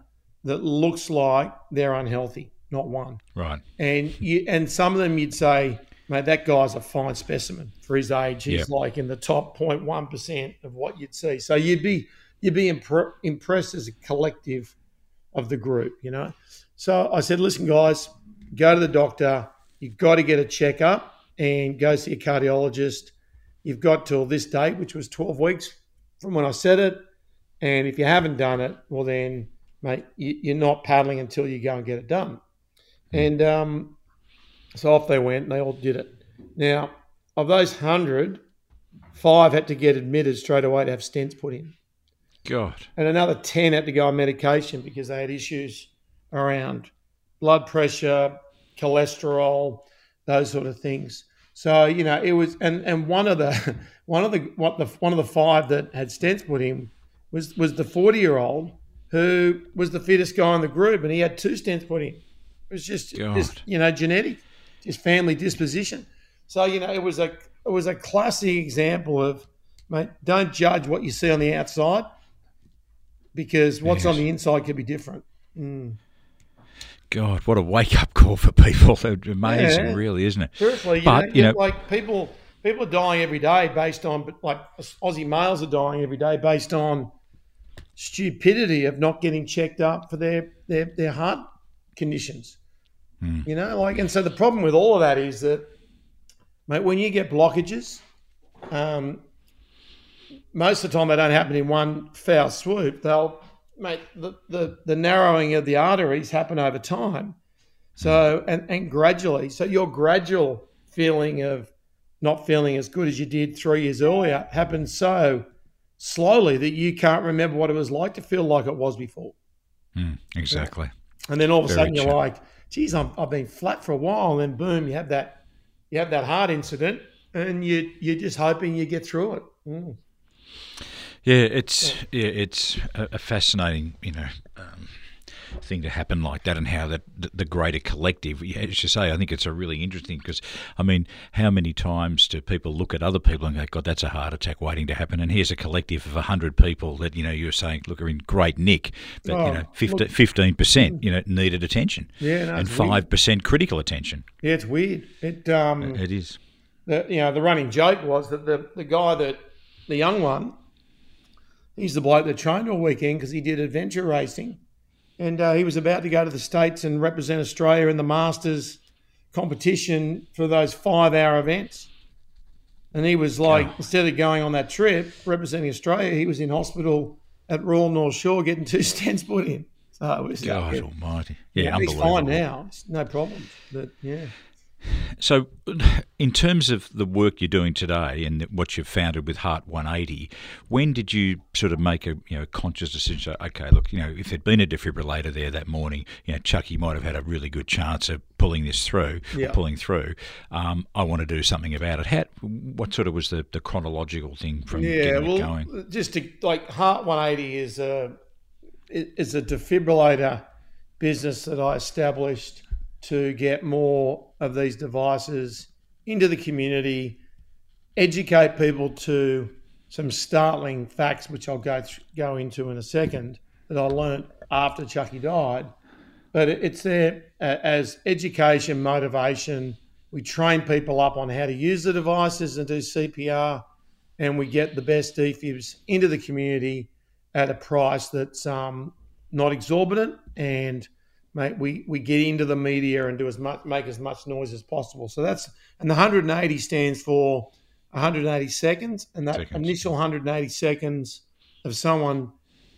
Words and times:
that 0.43 0.63
looks 0.63 1.09
like 1.09 1.53
they're 1.71 1.93
unhealthy. 1.93 2.51
Not 2.71 2.87
one. 2.87 3.19
Right. 3.35 3.61
And 3.79 4.19
you 4.19 4.45
and 4.47 4.69
some 4.69 4.93
of 4.93 4.99
them 4.99 5.17
you'd 5.17 5.33
say, 5.33 5.79
mate, 6.09 6.25
that 6.25 6.45
guy's 6.45 6.75
a 6.75 6.81
fine 6.81 7.15
specimen 7.15 7.71
for 7.81 7.95
his 7.95 8.11
age. 8.11 8.43
He's 8.43 8.59
yep. 8.59 8.69
like 8.69 8.97
in 8.97 9.07
the 9.07 9.15
top 9.15 9.57
0.1% 9.57 10.63
of 10.63 10.73
what 10.73 10.99
you'd 10.99 11.15
see. 11.15 11.39
So 11.39 11.55
you'd 11.55 11.83
be 11.83 12.07
you'd 12.41 12.53
be 12.53 12.71
impre- 12.71 13.13
impressed 13.23 13.73
as 13.73 13.87
a 13.87 13.91
collective 13.93 14.75
of 15.37 15.47
the 15.47 15.55
group, 15.55 15.93
you 16.01 16.11
know. 16.11 16.33
So 16.75 17.09
I 17.13 17.21
said, 17.21 17.39
listen, 17.39 17.65
guys, 17.65 18.09
go 18.55 18.73
to 18.73 18.79
the 18.79 18.87
doctor. 18.87 19.47
You've 19.79 19.97
got 19.97 20.15
to 20.15 20.23
get 20.23 20.39
a 20.39 20.45
checkup 20.45 21.13
and 21.37 21.79
go 21.79 21.95
see 21.95 22.13
a 22.13 22.17
cardiologist. 22.17 23.11
You've 23.63 23.79
got 23.79 24.05
till 24.05 24.25
this 24.25 24.45
date, 24.47 24.77
which 24.77 24.95
was 24.95 25.07
12 25.07 25.39
weeks 25.39 25.73
from 26.19 26.33
when 26.33 26.45
I 26.45 26.51
said 26.51 26.79
it. 26.79 26.99
And 27.61 27.87
if 27.87 27.97
you 27.97 28.05
haven't 28.05 28.37
done 28.37 28.59
it, 28.59 28.75
well, 28.89 29.03
then, 29.03 29.47
mate, 29.81 30.05
you're 30.17 30.55
not 30.55 30.83
paddling 30.83 31.19
until 31.19 31.47
you 31.47 31.61
go 31.61 31.77
and 31.77 31.85
get 31.85 31.99
it 31.99 32.07
done. 32.07 32.41
And 33.13 33.41
um, 33.41 33.97
so 34.75 34.93
off 34.93 35.07
they 35.07 35.19
went 35.19 35.43
and 35.43 35.51
they 35.51 35.61
all 35.61 35.73
did 35.73 35.95
it. 35.95 36.13
Now, 36.55 36.91
of 37.35 37.47
those 37.47 37.73
100, 37.73 38.39
five 39.13 39.53
had 39.53 39.67
to 39.67 39.75
get 39.75 39.95
admitted 39.95 40.37
straight 40.37 40.63
away 40.63 40.85
to 40.85 40.91
have 40.91 40.99
stents 40.99 41.39
put 41.39 41.53
in. 41.53 41.73
God. 42.47 42.75
And 42.95 43.07
another 43.07 43.35
10 43.35 43.73
had 43.73 43.85
to 43.85 43.91
go 43.91 44.07
on 44.07 44.15
medication 44.15 44.81
because 44.81 45.09
they 45.09 45.21
had 45.21 45.29
issues 45.29 45.89
around 46.33 46.89
blood 47.39 47.67
pressure, 47.67 48.39
cholesterol, 48.77 49.81
those 50.25 50.51
sort 50.51 50.65
of 50.65 50.79
things. 50.79 51.25
So, 51.53 51.85
you 51.85 52.03
know, 52.03 52.21
it 52.21 52.33
was 52.33 52.55
and 52.61 52.83
and 52.85 53.07
one 53.07 53.27
of 53.27 53.37
the 53.37 53.75
one 54.05 54.23
of 54.23 54.31
the 54.31 54.39
what 54.55 54.77
the 54.77 54.85
one 54.99 55.13
of 55.13 55.17
the 55.17 55.23
five 55.23 55.69
that 55.69 55.93
had 55.93 56.09
stents 56.09 56.45
put 56.45 56.61
in 56.61 56.91
was 57.31 57.55
was 57.57 57.73
the 57.73 57.83
40-year-old 57.83 58.71
who 59.09 59.61
was 59.73 59.91
the 59.91 59.99
fittest 59.99 60.35
guy 60.35 60.53
in 60.55 60.61
the 60.61 60.67
group 60.67 61.03
and 61.03 61.11
he 61.11 61.19
had 61.19 61.37
two 61.37 61.51
stents 61.51 61.87
put 61.87 62.01
in. 62.01 62.13
It 62.13 62.73
was 62.73 62.85
just, 62.85 63.15
just 63.15 63.61
you 63.65 63.79
know, 63.79 63.89
genetic, 63.91 64.39
just 64.83 64.99
family 64.99 65.33
disposition. 65.33 66.05
So, 66.47 66.65
you 66.65 66.79
know, 66.79 66.91
it 66.91 67.01
was 67.01 67.19
a 67.19 67.31
it 67.65 67.71
was 67.71 67.87
a 67.87 67.95
classic 67.95 68.55
example 68.55 69.21
of 69.21 69.47
mate, 69.89 70.09
don't 70.23 70.53
judge 70.53 70.87
what 70.87 71.03
you 71.03 71.11
see 71.11 71.31
on 71.31 71.39
the 71.39 71.53
outside 71.53 72.05
because 73.37 73.81
what's 73.81 74.03
yes. 74.03 74.07
on 74.07 74.17
the 74.17 74.27
inside 74.27 74.65
could 74.65 74.75
be 74.75 74.83
different. 74.83 75.23
Mm. 75.57 75.93
God, 77.11 77.39
what 77.41 77.57
a 77.57 77.61
wake 77.61 78.01
up 78.01 78.13
call 78.13 78.35
for 78.35 78.51
people! 78.51 78.99
Amazing, 79.31 79.85
yeah. 79.85 79.93
really, 79.93 80.25
isn't 80.25 80.41
it? 80.41 80.49
Seriously, 80.55 81.01
but, 81.05 81.33
you 81.33 81.43
know, 81.43 81.49
you 81.49 81.53
know, 81.53 81.59
like 81.59 81.87
people, 81.87 82.29
people 82.63 82.83
are 82.83 82.89
dying 82.89 83.21
every 83.21 83.39
day 83.39 83.71
based 83.73 84.05
on, 84.05 84.33
like 84.41 84.59
Aussie 85.01 85.25
males 85.25 85.63
are 85.63 85.67
dying 85.67 86.01
every 86.01 86.17
day 86.17 86.35
based 86.35 86.73
on 86.73 87.09
stupidity 87.95 88.85
of 88.85 88.99
not 88.99 89.21
getting 89.21 89.45
checked 89.45 89.79
up 89.79 90.09
for 90.09 90.17
their 90.17 90.51
their, 90.67 90.91
their 90.97 91.11
heart 91.11 91.47
conditions. 91.95 92.57
Mm. 93.23 93.47
You 93.47 93.55
know, 93.55 93.79
like, 93.79 93.99
and 93.99 94.11
so 94.11 94.21
the 94.21 94.31
problem 94.31 94.63
with 94.63 94.73
all 94.73 94.95
of 94.95 94.99
that 94.99 95.17
is 95.17 95.39
that, 95.41 95.65
mate, 96.67 96.83
when 96.83 96.97
you 96.97 97.09
get 97.09 97.29
blockages, 97.29 98.01
um, 98.71 99.21
most 100.57 100.83
of 100.83 100.91
the 100.91 100.97
time 100.97 101.07
they 101.07 101.15
don't 101.15 101.29
happen 101.29 101.55
in 101.55 101.67
one 101.67 102.09
foul 102.13 102.49
swoop. 102.49 103.03
They'll 103.03 103.39
make 103.77 104.01
the, 104.15 104.33
the, 104.49 104.79
the 104.87 104.95
narrowing 104.95 105.53
of 105.53 105.65
the 105.65 105.75
arteries 105.75 106.31
happen 106.31 106.57
over 106.57 106.79
time. 106.79 107.35
So 107.93 108.43
and, 108.47 108.65
and 108.67 108.89
gradually. 108.89 109.49
So 109.49 109.65
your 109.65 109.89
gradual 109.89 110.67
feeling 110.89 111.43
of 111.43 111.71
not 112.21 112.47
feeling 112.47 112.75
as 112.75 112.89
good 112.89 113.07
as 113.07 113.19
you 113.19 113.27
did 113.27 113.55
three 113.55 113.83
years 113.83 114.01
earlier 114.01 114.47
happens 114.51 114.91
so 114.91 115.45
slowly 115.99 116.57
that 116.57 116.71
you 116.71 116.95
can't 116.95 117.23
remember 117.23 117.55
what 117.55 117.69
it 117.69 117.73
was 117.73 117.91
like 117.91 118.15
to 118.15 118.21
feel 118.21 118.43
like 118.43 118.65
it 118.65 118.75
was 118.75 118.97
before. 118.97 119.35
Mm, 119.95 120.17
exactly. 120.35 120.85
Yeah. 120.85 121.33
And 121.33 121.39
then 121.39 121.51
all 121.51 121.59
of 121.59 121.65
a 121.65 121.67
Very 121.67 121.77
sudden 121.77 121.93
you're 121.93 122.15
like, 122.15 122.37
geez, 122.71 122.95
i 122.95 123.03
have 123.03 123.29
been 123.29 123.45
flat 123.45 123.85
for 123.85 123.91
a 123.91 123.97
while. 123.97 124.39
And 124.39 124.41
then 124.41 124.57
boom, 124.57 124.87
you 124.87 124.93
have 124.93 125.09
that 125.09 125.45
you 125.91 125.99
have 125.99 126.09
that 126.09 126.23
heart 126.23 126.49
incident 126.49 126.99
and 127.35 127.63
you 127.63 127.91
you're 127.99 128.15
just 128.15 128.37
hoping 128.37 128.75
you 128.75 128.87
get 128.87 129.05
through 129.05 129.33
it. 129.33 129.43
Mm. 129.67 129.97
Yeah, 131.23 131.35
it's 131.35 131.93
yeah, 132.11 132.27
it's 132.27 132.79
a, 132.95 133.19
fascinating, 133.19 133.95
you 134.01 134.13
know, 134.13 134.27
um, 134.55 134.87
thing 135.61 135.81
to 135.81 135.89
happen 135.89 136.23
like 136.23 136.43
that, 136.43 136.57
and 136.57 136.69
how 136.69 136.87
that 136.87 137.01
the, 137.33 137.43
greater 137.43 137.79
collective. 137.79 138.41
As 138.55 138.81
you 138.81 138.87
say, 138.87 139.11
I 139.11 139.17
think 139.17 139.33
it's 139.33 139.45
a 139.45 139.51
really 139.51 139.83
interesting 139.83 140.19
because 140.19 140.41
I 140.77 140.83
mean, 140.83 141.05
how 141.33 141.49
many 141.51 141.73
times 141.73 142.29
do 142.29 142.39
people 142.39 142.73
look 142.73 142.93
at 142.93 143.03
other 143.03 143.19
people 143.19 143.45
and 143.45 143.57
go, 143.57 143.65
"God, 143.69 143.83
that's 143.83 144.03
a 144.03 144.09
heart 144.09 144.33
attack 144.33 144.61
waiting 144.61 144.87
to 144.87 144.93
happen," 144.93 145.19
and 145.19 145.29
here's 145.29 145.51
a 145.51 145.57
collective 145.57 146.05
of 146.05 146.23
hundred 146.23 146.55
people 146.55 146.95
that 146.97 147.15
you 147.15 147.23
know 147.23 147.31
you're 147.31 147.51
saying 147.51 147.81
look 147.87 148.01
are 148.01 148.07
in 148.07 148.19
great 148.19 148.57
nick, 148.57 148.91
but 149.23 149.33
oh, 149.33 149.47
you 149.47 149.53
know, 149.53 150.07
15 150.07 150.55
percent 150.55 151.03
you 151.03 151.11
know 151.11 151.21
needed 151.25 151.61
attention, 151.61 152.09
yeah, 152.19 152.45
no, 152.45 152.55
and 152.55 152.69
five 152.69 153.09
percent 153.09 153.43
critical 153.43 153.79
attention. 153.79 154.23
Yeah, 154.41 154.53
it's 154.53 154.65
weird. 154.65 155.05
It 155.21 155.49
um, 155.49 155.83
it 155.95 156.11
is. 156.11 156.39
The, 156.85 157.05
you 157.09 157.17
know, 157.17 157.33
the 157.33 157.41
running 157.41 157.69
joke 157.69 158.01
was 158.03 158.29
that 158.29 158.45
the 158.45 158.69
the 158.77 158.85
guy 158.85 159.15
that 159.15 159.39
the 159.87 159.95
young 159.95 160.21
one, 160.21 160.53
he's 161.75 161.93
the 161.93 162.01
bloke 162.01 162.25
that 162.25 162.37
trained 162.37 162.69
all 162.69 162.79
weekend 162.79 163.19
because 163.19 163.31
he 163.31 163.41
did 163.41 163.59
adventure 163.59 164.03
racing. 164.03 164.59
And 165.19 165.41
uh, 165.41 165.53
he 165.53 165.63
was 165.63 165.77
about 165.77 166.03
to 166.03 166.09
go 166.09 166.23
to 166.23 166.29
the 166.29 166.39
States 166.39 166.83
and 166.83 167.01
represent 167.01 167.41
Australia 167.41 167.87
in 167.87 167.97
the 167.97 168.03
Masters 168.03 168.79
competition 169.33 170.27
for 170.33 170.47
those 170.47 170.73
five 170.73 171.13
hour 171.13 171.39
events. 171.39 171.87
And 172.93 173.05
he 173.05 173.15
was 173.15 173.39
like, 173.39 173.67
instead 173.77 174.07
of 174.07 174.15
going 174.17 174.43
on 174.43 174.53
that 174.53 174.69
trip 174.69 175.11
representing 175.25 175.69
Australia, 175.69 176.11
he 176.11 176.25
was 176.25 176.39
in 176.39 176.49
hospital 176.49 177.19
at 177.49 177.63
Royal 177.63 177.89
North 177.89 178.15
Shore 178.15 178.43
getting 178.43 178.65
two 178.65 178.77
stents 178.79 179.25
put 179.25 179.47
in. 179.47 179.65
So 179.91 180.11
it 180.13 180.27
was 180.27 180.41
God 180.41 180.73
like, 180.73 180.83
Almighty, 180.83 181.37
yeah, 181.53 181.63
yeah 181.63 181.77
he's 181.79 181.93
fine 181.93 182.25
now, 182.25 182.65
it's 182.67 182.87
no 182.87 183.03
problem. 183.03 183.47
But 183.71 183.89
yeah, 184.03 184.27
So, 185.19 185.47
in 186.19 186.31
terms 186.31 186.69
of 186.69 186.89
the 186.93 187.05
work 187.05 187.41
you're 187.41 187.47
doing 187.47 187.73
today 187.73 188.23
and 188.25 188.43
what 188.43 188.77
you've 188.77 188.87
founded 188.87 189.27
with 189.27 189.37
Heart 189.37 189.67
180, 189.67 190.29
when 190.67 190.93
did 190.93 191.13
you 191.13 191.41
sort 191.53 191.71
of 191.71 191.79
make 191.79 192.05
a 192.05 192.17
you 192.27 192.37
know 192.37 192.45
conscious 192.45 192.91
decision? 192.91 193.35
Okay, 193.41 193.69
look, 193.71 193.91
you 193.91 193.99
know, 193.99 194.13
if 194.17 194.29
there'd 194.29 194.43
been 194.43 194.61
a 194.61 194.67
defibrillator 194.67 195.33
there 195.33 195.51
that 195.51 195.67
morning, 195.67 196.05
you 196.25 196.33
know, 196.33 196.39
Chucky 196.39 196.77
might 196.77 196.95
have 196.95 197.03
had 197.03 197.15
a 197.15 197.21
really 197.21 197.49
good 197.49 197.67
chance 197.67 198.09
of 198.09 198.21
pulling 198.37 198.65
this 198.65 198.85
through, 198.85 199.21
yeah. 199.35 199.51
pulling 199.51 199.75
through. 199.75 200.13
Um, 200.51 200.87
I 200.93 201.03
want 201.03 201.21
to 201.21 201.25
do 201.25 201.43
something 201.43 201.73
about 201.73 201.99
it. 201.99 202.05
How, 202.07 202.25
what 202.41 202.93
sort 202.93 203.07
of 203.07 203.13
was 203.13 203.29
the, 203.29 203.45
the 203.51 203.59
chronological 203.59 204.35
thing 204.35 204.63
from 204.63 204.81
yeah, 204.81 205.03
getting 205.03 205.27
well, 205.27 205.37
it 205.37 205.39
going? 205.39 205.85
Just 205.89 206.13
to, 206.13 206.29
like 206.41 206.69
Heart 206.69 207.05
180 207.05 207.57
is 207.57 207.79
a 207.79 208.13
is 208.89 209.35
a 209.35 209.41
defibrillator 209.41 210.43
business 210.99 211.45
that 211.45 211.59
I 211.59 211.75
established 211.75 212.63
to 213.01 213.33
get 213.33 213.63
more 213.63 214.26
of 214.39 214.55
these 214.55 214.75
devices 214.75 215.67
into 216.05 216.27
the 216.27 216.37
community, 216.37 217.19
educate 217.95 218.57
people 218.57 218.89
to 218.89 219.49
some 219.89 220.11
startling 220.11 220.85
facts, 220.85 221.29
which 221.29 221.49
I'll 221.49 221.57
go 221.57 221.81
th- 221.81 222.01
go 222.15 222.37
into 222.37 222.69
in 222.69 222.77
a 222.77 222.83
second, 222.83 223.39
that 223.69 223.77
I 223.77 223.87
learned 223.87 224.25
after 224.51 224.85
Chucky 224.85 225.19
died. 225.19 225.65
But 226.31 226.49
it's 226.49 226.83
there 226.83 227.23
as 227.39 227.99
education, 228.05 228.81
motivation. 228.83 229.77
We 230.11 230.21
train 230.21 230.61
people 230.61 230.99
up 230.99 231.17
on 231.17 231.29
how 231.29 231.45
to 231.45 231.53
use 231.53 231.83
the 231.83 231.93
devices 231.93 232.57
and 232.57 232.67
do 232.67 232.79
CPR, 232.79 233.63
and 234.19 234.37
we 234.37 234.47
get 234.47 234.75
the 234.75 234.81
best 234.81 235.15
defibs 235.15 235.77
into 235.87 236.07
the 236.07 236.17
community 236.17 236.89
at 237.33 237.49
a 237.49 237.53
price 237.53 238.09
that's 238.09 238.45
um, 238.45 238.93
not 239.31 239.51
exorbitant 239.51 240.15
and 240.35 240.87
mate, 241.37 241.57
we, 241.59 241.85
we 241.87 241.99
get 241.99 242.19
into 242.19 242.45
the 242.45 242.55
media 242.55 243.07
and 243.07 243.17
do 243.17 243.27
as 243.27 243.37
much, 243.37 243.63
make 243.63 243.85
as 243.85 243.99
much 243.99 244.25
noise 244.25 244.51
as 244.53 244.63
possible. 244.63 245.07
So 245.07 245.21
that's, 245.21 245.47
and 245.79 245.87
the 245.87 245.93
180 245.93 246.57
stands 246.57 247.01
for 247.03 247.51
180 247.91 248.47
seconds. 248.47 249.07
And 249.13 249.27
that 249.27 249.35
seconds. 249.35 249.55
initial 249.55 249.91
180 249.93 250.49
seconds 250.49 251.21
of 251.63 251.75
someone 251.75 252.33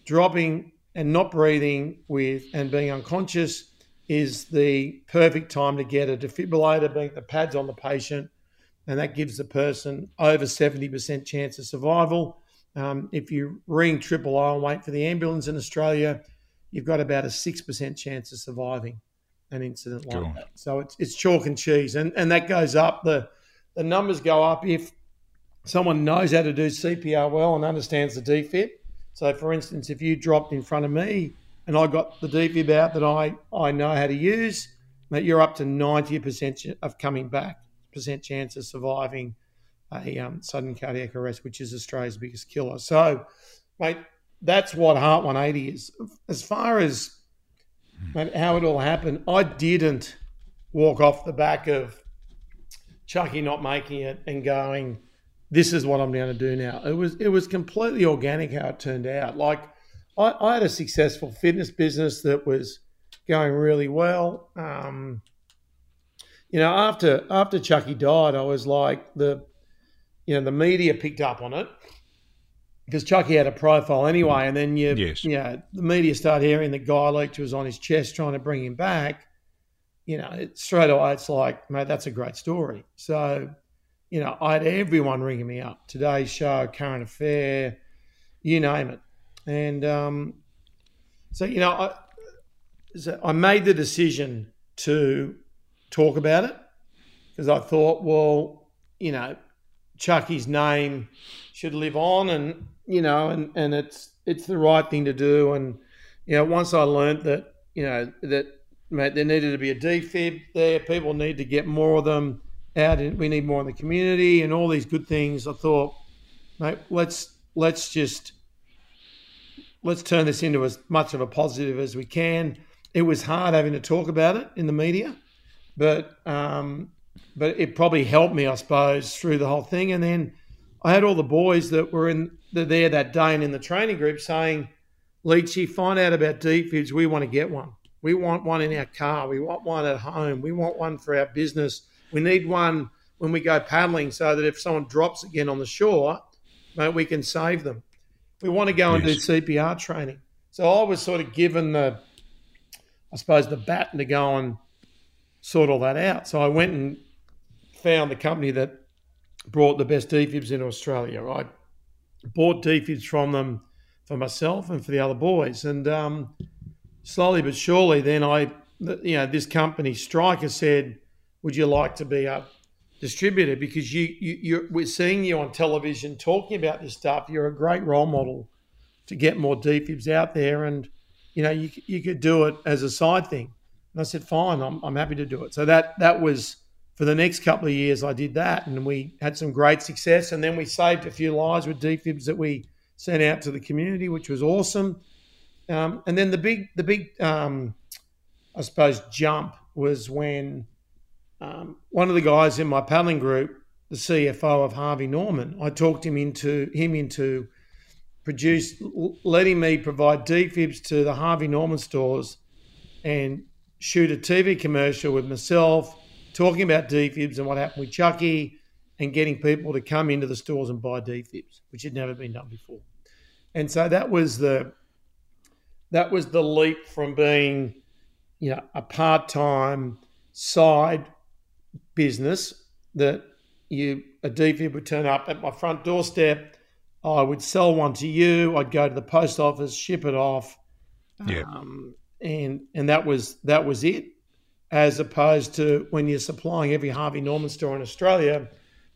dropping 0.06 0.74
and 0.94 1.14
not 1.14 1.32
breathing 1.32 2.00
with 2.10 2.44
and 2.54 2.70
being 2.70 2.92
unconscious 2.92 3.72
is 4.10 4.46
the 4.46 5.02
perfect 5.08 5.52
time 5.52 5.78
to 5.78 5.86
get 5.86 6.10
a 6.10 6.18
defibrillator, 6.18 6.94
being 6.94 7.12
the 7.16 7.22
pads 7.22 7.56
on 7.56 7.66
the 7.66 7.74
patient. 7.74 8.30
And 8.88 9.00
that 9.00 9.16
gives 9.16 9.38
the 9.38 9.46
person 9.46 10.10
over 10.20 10.44
70% 10.44 11.26
chance 11.26 11.60
of 11.60 11.66
survival. 11.66 12.42
Um, 12.76 13.08
if 13.14 13.32
you 13.32 13.62
ring 13.68 14.00
triple 14.00 14.38
O 14.38 14.56
and 14.56 14.64
wait 14.64 14.84
for 14.84 14.92
the 14.92 15.06
ambulance 15.06 15.48
in 15.48 15.56
Australia, 15.56 16.22
you've 16.72 16.86
got 16.86 17.00
about 17.00 17.26
a 17.26 17.30
6% 17.30 17.98
chance 17.98 18.32
of 18.32 18.40
surviving 18.40 19.00
an 19.52 19.64
incident 19.64 20.06
like 20.06 20.36
that. 20.36 20.50
So 20.56 20.80
it's, 20.80 20.96
it's 21.00 21.16
chalk 21.16 21.46
and 21.46 21.58
cheese. 21.58 21.96
And, 21.96 22.14
and 22.16 22.32
that 22.32 22.48
goes 22.48 22.76
up. 22.76 23.04
The, 23.04 23.30
the 23.76 23.84
numbers 23.84 24.22
go 24.22 24.44
up 24.44 24.66
if 24.66 24.92
someone 25.66 26.04
knows 26.04 26.32
how 26.32 26.44
to 26.44 26.54
do 26.54 26.68
CPR 26.68 27.30
well 27.32 27.56
and 27.56 27.66
understands 27.66 28.16
the 28.16 28.22
defib. 28.22 28.70
So, 29.14 29.34
for 29.34 29.52
instance, 29.54 29.90
if 29.90 30.02
you 30.02 30.16
dropped 30.16 30.54
in 30.54 30.62
front 30.62 30.86
of 30.86 30.92
me 30.92 31.34
and 31.68 31.78
I 31.78 31.88
got 31.88 32.22
the 32.22 32.28
defib 32.28 32.70
out 32.70 32.94
that 32.94 33.04
I, 33.04 33.36
I 33.54 33.72
know 33.72 33.94
how 33.94 34.08
to 34.08 34.14
use, 34.14 34.68
mate, 35.10 35.24
you're 35.24 35.42
up 35.42 35.56
to 35.56 35.64
90% 35.64 36.76
of 36.82 36.98
coming 36.98 37.28
back, 37.28 37.60
percent 37.92 38.24
chance 38.24 38.56
of 38.56 38.66
surviving 38.66 39.36
a 39.92 40.20
um, 40.20 40.42
sudden 40.42 40.76
cardiac 40.76 41.16
arrest, 41.16 41.44
which 41.44 41.62
is 41.62 41.74
Australia's 41.74 42.18
biggest 42.18 42.50
killer. 42.50 42.78
So, 42.78 43.26
mate, 43.80 43.98
that's 44.42 44.74
what 44.74 44.98
Heart 44.98 45.26
180 45.26 45.70
is. 45.74 45.92
As 46.28 46.42
far 46.42 46.80
as 46.80 47.16
how 48.16 48.58
it 48.58 48.64
all 48.64 48.80
happened, 48.80 49.24
I 49.28 49.44
didn't 49.44 50.18
walk 50.72 51.02
off 51.02 51.26
the 51.26 51.34
back 51.34 51.68
of 51.68 52.02
Chucky 53.06 53.42
not 53.42 53.62
making 53.62 54.02
it 54.02 54.22
and 54.28 54.44
going, 54.44 55.00
"This 55.52 55.74
is 55.74 55.86
what 55.86 56.00
I'm 56.00 56.12
going 56.12 56.32
to 56.32 56.38
do 56.38 56.56
now." 56.56 56.82
It 56.86 56.94
was 56.94 57.16
it 57.16 57.28
was 57.30 57.48
completely 57.48 58.06
organic 58.06 58.52
how 58.52 58.68
it 58.70 58.80
turned 58.80 59.08
out. 59.08 59.36
Like 59.36 59.62
I, 60.18 60.36
I 60.40 60.54
had 60.56 60.64
a 60.64 60.70
successful 60.70 61.32
fitness 61.32 61.72
business 61.72 62.22
that 62.22 62.46
was 62.46 62.80
going 63.28 63.54
really 63.54 63.88
well. 63.88 64.50
Um, 64.56 65.22
you 66.50 66.60
know, 66.60 66.72
after 66.72 67.26
after 67.30 67.60
Chucky 67.60 67.96
died, 67.96 68.36
I 68.36 68.42
was 68.44 68.66
like 68.66 69.14
the, 69.16 69.46
you 70.26 70.36
know, 70.36 70.42
the 70.42 70.52
media 70.52 70.94
picked 70.94 71.20
up 71.20 71.42
on 71.42 71.54
it 71.54 71.68
because 72.90 73.04
Chucky 73.04 73.36
had 73.36 73.46
a 73.46 73.52
profile 73.52 74.08
anyway, 74.08 74.48
and 74.48 74.58
then 74.58 74.76
you, 74.76 74.96
yes. 74.96 75.24
you 75.24 75.38
know, 75.38 75.62
the 75.74 75.84
media 75.84 76.16
start 76.16 76.42
hearing 76.42 76.72
that 76.72 76.88
Guy 76.88 77.10
Leech 77.10 77.38
was 77.38 77.54
on 77.54 77.68
his 77.68 77.78
chest 77.78 78.16
trying 78.16 78.34
to 78.34 78.40
bring 78.40 78.66
him 78.66 78.74
back. 78.74 79.28
You 80.08 80.18
know, 80.18 80.30
it, 80.32 80.58
straight 80.58 80.90
away 80.90 81.14
it's 81.14 81.30
like, 81.30 81.70
mate, 81.70 81.88
that's 81.88 82.08
a 82.08 82.12
great 82.12 82.36
story. 82.36 82.84
So, 82.96 83.48
you 84.10 84.22
know, 84.22 84.36
I 84.42 84.54
had 84.54 84.66
everyone 84.66 85.22
ringing 85.22 85.46
me 85.46 85.62
up. 85.62 85.88
Today's 85.88 86.32
show, 86.32 86.68
current 86.68 87.04
affair, 87.04 87.78
you 88.42 88.60
name 88.60 88.90
it, 88.90 89.00
and 89.46 89.86
um, 89.86 90.34
so 91.32 91.46
you 91.46 91.60
know, 91.60 91.72
I, 91.72 91.94
so 92.96 93.20
I 93.24 93.34
made 93.34 93.66
the 93.66 93.74
decision 93.76 94.52
to 94.78 95.36
talk 95.92 96.18
about 96.18 96.46
it 96.46 96.56
because 97.36 97.50
I 97.50 97.60
thought, 97.60 98.04
well, 98.04 98.72
you 99.00 99.12
know, 99.12 99.36
Chucky's 100.00 100.48
name 100.48 101.08
should 101.54 101.76
live 101.76 101.96
on, 101.96 102.30
and 102.30 102.66
you 102.90 103.04
know, 103.04 103.30
and, 103.30 103.52
and 103.56 103.74
it's 103.76 104.10
it's 104.26 104.48
the 104.48 104.58
right 104.58 104.90
thing 104.90 105.06
to 105.06 105.14
do. 105.14 105.54
And 105.54 105.78
you 106.26 106.36
know, 106.36 106.44
once 106.44 106.74
I 106.74 106.82
learned 106.82 107.22
that 107.24 107.54
you 107.76 107.84
know 107.84 108.12
that 108.24 108.48
mate, 108.90 109.14
there 109.14 109.24
needed 109.24 109.52
to 109.52 109.60
be 109.60 109.70
a 109.70 109.76
defib 109.76 110.42
there, 110.56 110.80
people 110.80 111.14
need 111.14 111.38
to 111.38 111.46
get 111.46 111.68
more 111.68 112.00
of 112.00 112.06
them 112.06 112.42
out, 112.76 112.98
and 112.98 113.18
we 113.20 113.30
need 113.30 113.46
more 113.46 113.62
in 113.62 113.68
the 113.68 113.74
community, 113.74 114.42
and 114.42 114.52
all 114.52 114.68
these 114.68 114.86
good 114.86 115.08
things. 115.08 115.46
I 115.48 115.54
thought, 115.54 115.94
mate, 116.60 116.80
let's 116.90 117.36
let's 117.54 117.90
just 117.90 118.34
let's 119.84 120.02
turn 120.02 120.26
this 120.26 120.42
into 120.42 120.66
as 120.66 120.80
much 120.90 121.14
of 121.14 121.22
a 121.22 121.28
positive 121.28 121.78
as 121.78 121.96
we 121.96 122.06
can. 122.06 122.58
It 122.96 123.04
was 123.04 123.22
hard 123.22 123.54
having 123.54 123.74
to 123.74 123.80
talk 123.80 124.08
about 124.08 124.36
it 124.36 124.50
in 124.56 124.66
the 124.66 124.74
media, 124.74 125.16
but 125.78 126.18
um, 126.26 126.90
but 127.36 127.60
it 127.60 127.76
probably 127.76 128.04
helped 128.04 128.34
me, 128.34 128.48
I 128.48 128.56
suppose, 128.56 129.16
through 129.16 129.38
the 129.38 129.48
whole 129.48 129.62
thing. 129.62 129.92
And 129.92 130.02
then 130.02 130.34
I 130.82 130.94
had 130.94 131.04
all 131.04 131.16
the 131.16 131.24
boys 131.24 131.70
that 131.72 131.92
were 131.92 132.10
in 132.10 132.38
the, 132.54 132.66
there 132.66 132.90
that 132.90 133.14
day 133.14 133.34
and 133.34 133.44
in 133.44 133.52
the 133.52 133.60
training 133.60 133.98
group 133.98 134.20
saying, 134.20 134.70
Leachy, 135.26 135.68
find 135.68 136.00
out 136.00 136.14
about 136.14 136.40
defibs. 136.40 136.92
We 136.92 137.06
want 137.06 137.24
to 137.24 137.28
get 137.30 137.50
one. 137.50 137.74
We 138.02 138.14
want 138.14 138.46
one 138.46 138.62
in 138.62 138.78
our 138.78 138.86
car. 138.86 139.28
We 139.28 139.42
want 139.42 139.64
one 139.64 139.86
at 139.86 139.98
home. 139.98 140.42
We 140.42 140.54
want 140.54 140.78
one 140.78 140.98
for 140.98 141.18
our 141.18 141.26
business. 141.26 141.82
We 142.12 142.22
need 142.22 142.48
one 142.48 142.90
when 143.18 143.34
we 143.34 143.42
go 143.42 143.60
paddling 143.60 144.12
so 144.12 144.36
that 144.36 144.46
if 144.46 144.60
someone 144.60 144.86
drops 144.86 145.24
again 145.26 145.50
on 145.50 145.60
the 145.60 145.66
shore, 145.66 146.20
mate, 146.78 146.94
we 146.94 147.06
can 147.06 147.22
save 147.22 147.64
them. 147.64 147.84
We 148.42 148.48
want 148.48 148.70
to 148.70 148.74
go 148.74 148.94
and 148.94 149.04
do 149.04 149.16
CPR 149.16 149.78
training. 149.78 150.22
So 150.52 150.70
I 150.72 150.84
was 150.84 151.02
sort 151.02 151.20
of 151.20 151.34
given 151.34 151.74
the, 151.74 152.00
I 153.12 153.18
suppose, 153.18 153.48
the 153.48 153.58
baton 153.58 153.98
to 153.98 154.06
go 154.06 154.38
and 154.38 154.58
sort 155.42 155.70
all 155.70 155.80
that 155.80 155.98
out. 155.98 156.28
So 156.28 156.42
I 156.42 156.48
went 156.48 156.72
and 156.72 156.98
found 157.74 158.10
the 158.10 158.16
company 158.16 158.52
that 158.52 158.79
brought 159.48 159.78
the 159.78 159.86
best 159.86 160.10
defibs 160.10 160.52
into 160.52 160.66
Australia. 160.66 161.28
I 161.28 161.46
bought 162.36 162.64
defibs 162.64 163.04
from 163.04 163.32
them 163.32 163.62
for 164.06 164.18
myself 164.18 164.70
and 164.70 164.84
for 164.84 164.92
the 164.92 165.00
other 165.00 165.14
boys, 165.14 165.66
and 165.66 165.88
um, 165.88 166.34
slowly 167.04 167.42
but 167.42 167.56
surely, 167.56 168.02
then 168.02 168.24
I, 168.24 168.52
you 168.80 169.18
know, 169.18 169.26
this 169.26 169.46
company 169.46 169.94
Stryker 169.94 170.50
said, 170.50 171.00
"Would 171.44 171.56
you 171.56 171.66
like 171.66 171.96
to 171.98 172.06
be 172.06 172.26
a 172.26 172.46
distributor? 173.00 173.56
Because 173.56 173.94
you, 173.94 174.16
you 174.20 174.68
we're 174.72 174.86
seeing 174.86 175.24
you 175.24 175.40
on 175.40 175.52
television 175.52 176.16
talking 176.18 176.58
about 176.58 176.82
this 176.82 176.94
stuff. 176.94 177.28
You're 177.30 177.48
a 177.48 177.56
great 177.56 177.84
role 177.84 178.06
model 178.06 178.50
to 179.08 179.16
get 179.16 179.38
more 179.38 179.60
defibs 179.60 180.08
out 180.08 180.34
there, 180.34 180.66
and 180.66 180.90
you 181.34 181.44
know, 181.44 181.52
you 181.52 181.70
you 181.86 182.02
could 182.02 182.20
do 182.20 182.46
it 182.46 182.56
as 182.66 182.84
a 182.84 182.90
side 182.90 183.28
thing." 183.28 183.54
And 183.94 184.02
I 184.02 184.04
said, 184.04 184.24
"Fine, 184.24 184.62
I'm 184.62 184.84
I'm 184.84 184.96
happy 184.96 185.16
to 185.16 185.26
do 185.26 185.44
it." 185.44 185.54
So 185.54 185.66
that 185.66 185.98
that 186.00 186.22
was 186.22 186.58
for 187.00 187.06
the 187.06 187.16
next 187.16 187.44
couple 187.44 187.66
of 187.66 187.74
years, 187.74 188.04
I 188.04 188.12
did 188.12 188.34
that, 188.34 188.68
and 188.68 188.86
we 188.86 189.14
had 189.22 189.38
some 189.38 189.54
great 189.54 189.82
success. 189.82 190.34
And 190.34 190.44
then 190.44 190.58
we 190.58 190.66
saved 190.66 191.06
a 191.06 191.12
few 191.12 191.34
lives 191.34 191.66
with 191.66 191.82
defibs 191.82 192.26
that 192.26 192.38
we 192.38 192.66
sent 192.98 193.24
out 193.24 193.42
to 193.44 193.52
the 193.52 193.60
community, 193.62 194.10
which 194.10 194.28
was 194.28 194.44
awesome. 194.44 195.00
Um, 195.70 196.04
and 196.08 196.18
then 196.18 196.30
the 196.30 196.38
big, 196.38 196.68
the 196.76 196.84
big, 196.84 197.12
um, 197.22 197.74
I 198.54 198.60
suppose, 198.64 199.00
jump 199.10 199.56
was 199.76 200.10
when 200.10 200.68
um, 201.40 201.78
one 201.88 202.10
of 202.10 202.16
the 202.16 202.22
guys 202.22 202.60
in 202.60 202.68
my 202.68 202.82
paddling 202.82 203.20
group, 203.20 203.64
the 203.90 203.96
CFO 203.96 204.66
of 204.66 204.74
Harvey 204.74 205.08
Norman, 205.08 205.58
I 205.62 205.70
talked 205.70 206.06
him 206.06 206.18
into 206.18 206.70
him 206.74 206.96
into 206.96 207.48
produce 208.26 208.74
letting 209.24 209.58
me 209.58 209.78
provide 209.78 210.26
defibs 210.26 210.84
to 210.88 211.06
the 211.06 211.14
Harvey 211.14 211.48
Norman 211.48 211.78
stores 211.78 212.36
and 213.06 213.46
shoot 213.80 214.12
a 214.12 214.18
TV 214.18 214.60
commercial 214.60 215.14
with 215.14 215.30
myself 215.30 215.96
talking 216.34 216.62
about 216.62 216.90
defibs 216.90 217.38
and 217.38 217.48
what 217.48 217.58
happened 217.58 217.82
with 217.82 217.92
Chucky 217.92 218.58
and 219.00 219.14
getting 219.14 219.42
people 219.42 219.74
to 219.74 219.82
come 219.82 220.10
into 220.10 220.28
the 220.28 220.36
stores 220.36 220.70
and 220.70 220.82
buy 220.82 221.00
defibs, 221.02 221.62
which 221.72 221.84
had 221.84 221.94
never 221.94 222.14
been 222.14 222.34
done 222.34 222.48
before. 222.50 222.80
And 223.56 223.70
so 223.70 223.90
that 223.90 224.10
was 224.10 224.38
the 224.38 224.74
that 225.92 226.12
was 226.12 226.28
the 226.28 226.44
leap 226.44 226.86
from 226.88 227.16
being, 227.16 227.74
you 228.40 228.52
know, 228.52 228.62
a 228.76 228.82
part-time 228.82 229.98
side 230.34 231.08
business 231.96 232.66
that 232.96 233.24
you 233.70 234.04
a 234.24 234.30
defib 234.30 234.74
would 234.74 234.86
turn 234.86 235.06
up 235.06 235.26
at 235.28 235.42
my 235.42 235.52
front 235.52 235.84
doorstep. 235.84 236.58
I 237.04 237.22
would 237.22 237.42
sell 237.42 237.74
one 237.74 237.94
to 237.94 238.08
you. 238.08 238.58
I'd 238.58 238.72
go 238.72 238.88
to 238.90 238.94
the 238.94 239.02
post 239.02 239.40
office, 239.40 239.74
ship 239.74 240.06
it 240.06 240.14
off, 240.14 240.58
Yeah. 241.26 241.42
um, 241.42 241.96
and 242.22 242.62
and 242.76 242.90
that 242.90 243.06
was 243.06 243.36
that 243.46 243.66
was 243.66 243.84
it. 243.84 244.08
As 244.72 245.00
opposed 245.00 245.56
to 245.56 245.88
when 245.90 246.08
you're 246.08 246.20
supplying 246.20 246.74
every 246.74 246.90
Harvey 246.90 247.22
Norman 247.22 247.50
store 247.50 247.76
in 247.76 247.82
Australia, 247.82 248.48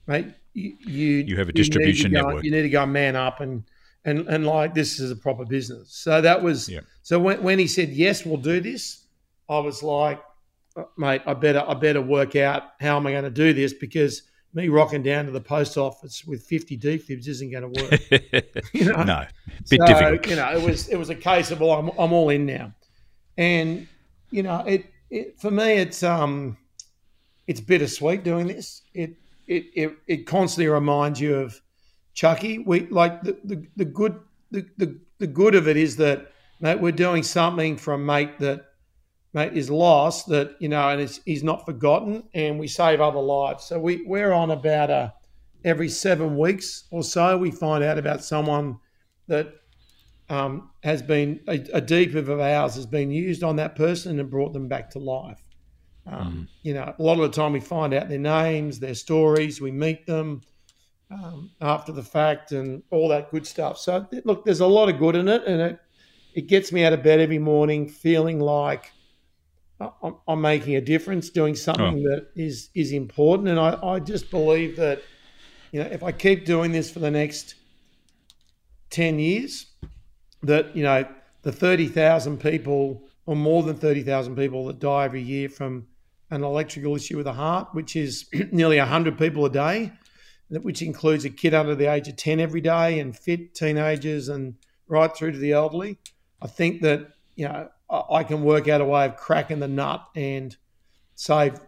mate, 0.06 0.28
you 0.54 0.76
you, 0.86 1.08
You 1.28 1.38
have 1.38 1.50
a 1.50 1.54
distribution 1.54 2.12
go- 2.12 2.22
network. 2.22 2.44
You 2.44 2.52
need 2.52 2.62
to 2.62 2.70
go 2.70 2.86
man 2.86 3.16
up 3.16 3.40
and 3.40 3.64
and 4.06 4.28
and 4.28 4.46
like 4.46 4.74
this 4.76 5.00
is 5.00 5.10
a 5.10 5.16
proper 5.16 5.46
business. 5.46 5.90
So 5.96 6.22
that 6.22 6.44
was 6.44 6.70
Yeah. 6.70 6.82
so 7.02 7.20
when 7.20 7.42
when 7.42 7.58
he 7.58 7.66
said 7.68 7.90
yes, 7.90 8.24
we'll 8.26 8.38
do 8.38 8.60
this, 8.60 9.08
I 9.50 9.58
was 9.60 9.82
like, 9.82 10.22
"Uh, 10.76 10.84
mate, 10.98 11.22
I 11.26 11.34
better 11.34 11.64
I 11.68 11.74
better 11.74 12.02
work 12.02 12.36
out 12.36 12.64
how 12.80 12.98
am 12.98 13.08
I 13.08 13.12
going 13.12 13.24
to 13.24 13.32
do 13.32 13.54
this 13.54 13.74
because 13.74 14.22
me 14.54 14.70
rocking 14.70 15.02
down 15.02 15.26
to 15.26 15.32
the 15.32 15.42
post 15.42 15.76
office 15.80 16.24
with 16.26 16.44
50 16.46 16.78
D 16.78 16.98
defibs 17.00 17.28
isn't 17.28 17.50
going 17.50 17.74
to 17.74 17.82
work. 17.82 18.44
You 18.74 18.86
know? 18.86 19.02
no, 19.04 19.26
bit 19.72 19.80
So, 19.80 19.86
difficult. 19.88 20.28
You 20.28 20.36
know, 20.36 20.52
it 20.56 20.62
was 20.62 20.88
it 20.90 20.98
was 20.98 21.10
a 21.10 21.16
case 21.16 21.50
of 21.50 21.62
well, 21.62 21.72
I'm, 21.72 21.90
I'm 21.98 22.14
all 22.14 22.30
in 22.30 22.46
now, 22.46 22.74
and 23.38 23.88
you 24.30 24.44
know, 24.44 24.60
it, 24.68 24.86
it 25.14 25.40
for 25.40 25.52
me, 25.52 25.74
it's 25.74 26.02
um, 26.04 26.58
it's 27.48 27.62
bittersweet 27.62 28.24
doing 28.24 28.48
this. 28.48 28.82
It 28.94 29.16
it 29.48 29.66
it, 29.76 29.98
it 30.08 30.26
constantly 30.26 30.68
reminds 30.68 31.22
you 31.22 31.36
of 31.36 31.62
Chucky. 32.14 32.60
We 32.60 32.88
like 32.88 33.22
the 33.22 33.38
the, 33.44 33.68
the 33.76 33.86
good 33.86 34.20
the, 34.52 34.66
the 34.78 35.00
the 35.20 35.28
good 35.28 35.56
of 35.56 35.68
it 35.68 35.78
is 35.78 35.96
that 35.98 36.32
mate, 36.60 36.80
we're 36.80 36.92
doing 36.92 37.24
something 37.24 37.78
for 37.78 37.94
a 37.94 37.98
mate 37.98 38.40
that 38.40 38.66
mate 39.34 39.54
is 39.54 39.70
lost 39.70 40.28
that 40.30 40.56
you 40.60 40.70
know, 40.70 40.90
and 40.90 41.00
it's, 41.00 41.22
he's 41.26 41.44
not 41.44 41.66
forgotten, 41.66 42.24
and 42.34 42.60
we 42.60 42.68
save 42.68 43.00
other 43.00 43.20
lives. 43.20 43.66
So 43.66 43.80
we 43.80 44.04
we're 44.06 44.34
on 44.34 44.50
about 44.52 44.90
a 44.90 45.14
every 45.64 45.90
seven 45.90 46.38
weeks 46.38 46.86
or 46.92 47.04
so 47.04 47.38
we 47.38 47.52
find 47.52 47.84
out 47.84 47.98
about 47.98 48.24
someone 48.24 48.78
that 49.28 49.54
um, 50.34 50.72
has 50.84 51.02
been 51.02 51.40
a, 51.48 51.56
a 51.80 51.82
defib 51.82 52.28
of 52.28 52.40
ours 52.40 52.76
has 52.76 52.86
been 52.86 53.12
used 53.12 53.44
on 53.44 53.56
that 53.58 53.76
person 53.76 54.20
and 54.20 54.30
brought 54.30 54.54
them 54.54 54.68
back 54.68 54.90
to 54.92 55.00
life. 55.00 55.42
Um, 56.06 56.48
You 56.64 56.74
know, 56.74 56.94
a 56.98 57.04
lot 57.04 57.20
of 57.20 57.32
the 57.32 57.42
time 57.42 57.54
we 57.54 57.60
find 57.60 57.94
out 57.94 58.10
their 58.10 58.20
names, 58.20 58.80
their 58.80 58.96
stories, 58.96 59.62
we 59.62 59.72
meet 59.72 60.06
them 60.06 60.42
um, 61.12 61.52
after 61.62 61.92
the 61.94 62.04
fact, 62.04 62.52
and 62.52 62.84
all 62.90 63.08
that 63.10 63.32
good 63.32 63.46
stuff. 63.46 63.78
So 63.78 64.08
look, 64.26 64.44
there's 64.46 64.62
a 64.62 64.68
lot 64.68 64.90
of 64.90 64.98
good 64.98 65.16
in 65.16 65.28
it, 65.28 65.44
and 65.46 65.62
it 65.62 65.80
it 66.34 66.48
gets 66.48 66.72
me 66.72 66.84
out 66.86 66.94
of 66.94 67.04
bed 67.04 67.20
every 67.20 67.40
morning 67.40 67.88
feeling 67.88 68.40
like 68.40 68.92
I'm, 69.80 70.16
I'm 70.28 70.42
making 70.42 70.76
a 70.76 70.82
difference, 70.82 71.30
doing 71.30 71.56
something 71.56 72.04
that 72.04 72.28
is 72.36 72.70
is 72.74 72.92
important, 72.92 73.50
and 73.50 73.60
I, 73.60 73.78
I 73.96 74.00
just 74.00 74.32
believe 74.32 74.76
that 74.78 75.02
you 75.72 75.84
know 75.84 75.90
if 75.92 76.04
I 76.04 76.12
keep 76.12 76.46
doing 76.46 76.72
this 76.72 76.92
for 76.92 77.00
the 77.00 77.12
next 77.12 77.56
ten 78.90 79.20
years, 79.20 79.73
that 80.44 80.76
you 80.76 80.84
know 80.84 81.06
the 81.42 81.52
thirty 81.52 81.88
thousand 81.88 82.40
people 82.40 83.04
or 83.26 83.36
more 83.36 83.64
than 83.64 83.76
thirty 83.76 84.04
thousand 84.04 84.36
people 84.36 84.66
that 84.68 84.80
die 84.80 85.06
every 85.06 85.22
year 85.22 85.50
from 85.50 85.88
an 86.30 86.44
electrical 86.44 86.96
issue 86.96 87.18
with 87.18 87.26
the 87.26 87.34
heart, 87.34 87.70
which 87.74 87.96
is 87.96 88.28
nearly 88.52 88.78
hundred 88.78 89.18
people 89.18 89.46
a 89.46 89.50
day, 89.50 89.92
which 90.50 90.82
includes 90.82 91.26
a 91.26 91.30
kid 91.30 91.54
under 91.54 91.76
the 91.76 91.92
age 91.92 92.08
of 92.08 92.16
ten 92.16 92.40
every 92.40 92.62
day 92.62 93.00
and 93.00 93.18
fit 93.18 93.56
teenagers 93.56 94.30
and 94.30 94.56
right 94.88 95.16
through 95.16 95.32
to 95.32 95.38
the 95.38 95.54
elderly. 95.54 95.98
I 96.42 96.48
think 96.48 96.82
that 96.82 97.08
you 97.36 97.48
know 97.48 97.70
I 97.90 98.24
can 98.24 98.44
work 98.44 98.68
out 98.68 98.82
a 98.82 98.86
way 98.86 99.06
of 99.06 99.18
cracking 99.18 99.60
the 99.60 99.68
nut 99.68 100.04
and 100.16 100.56
save 101.16 101.60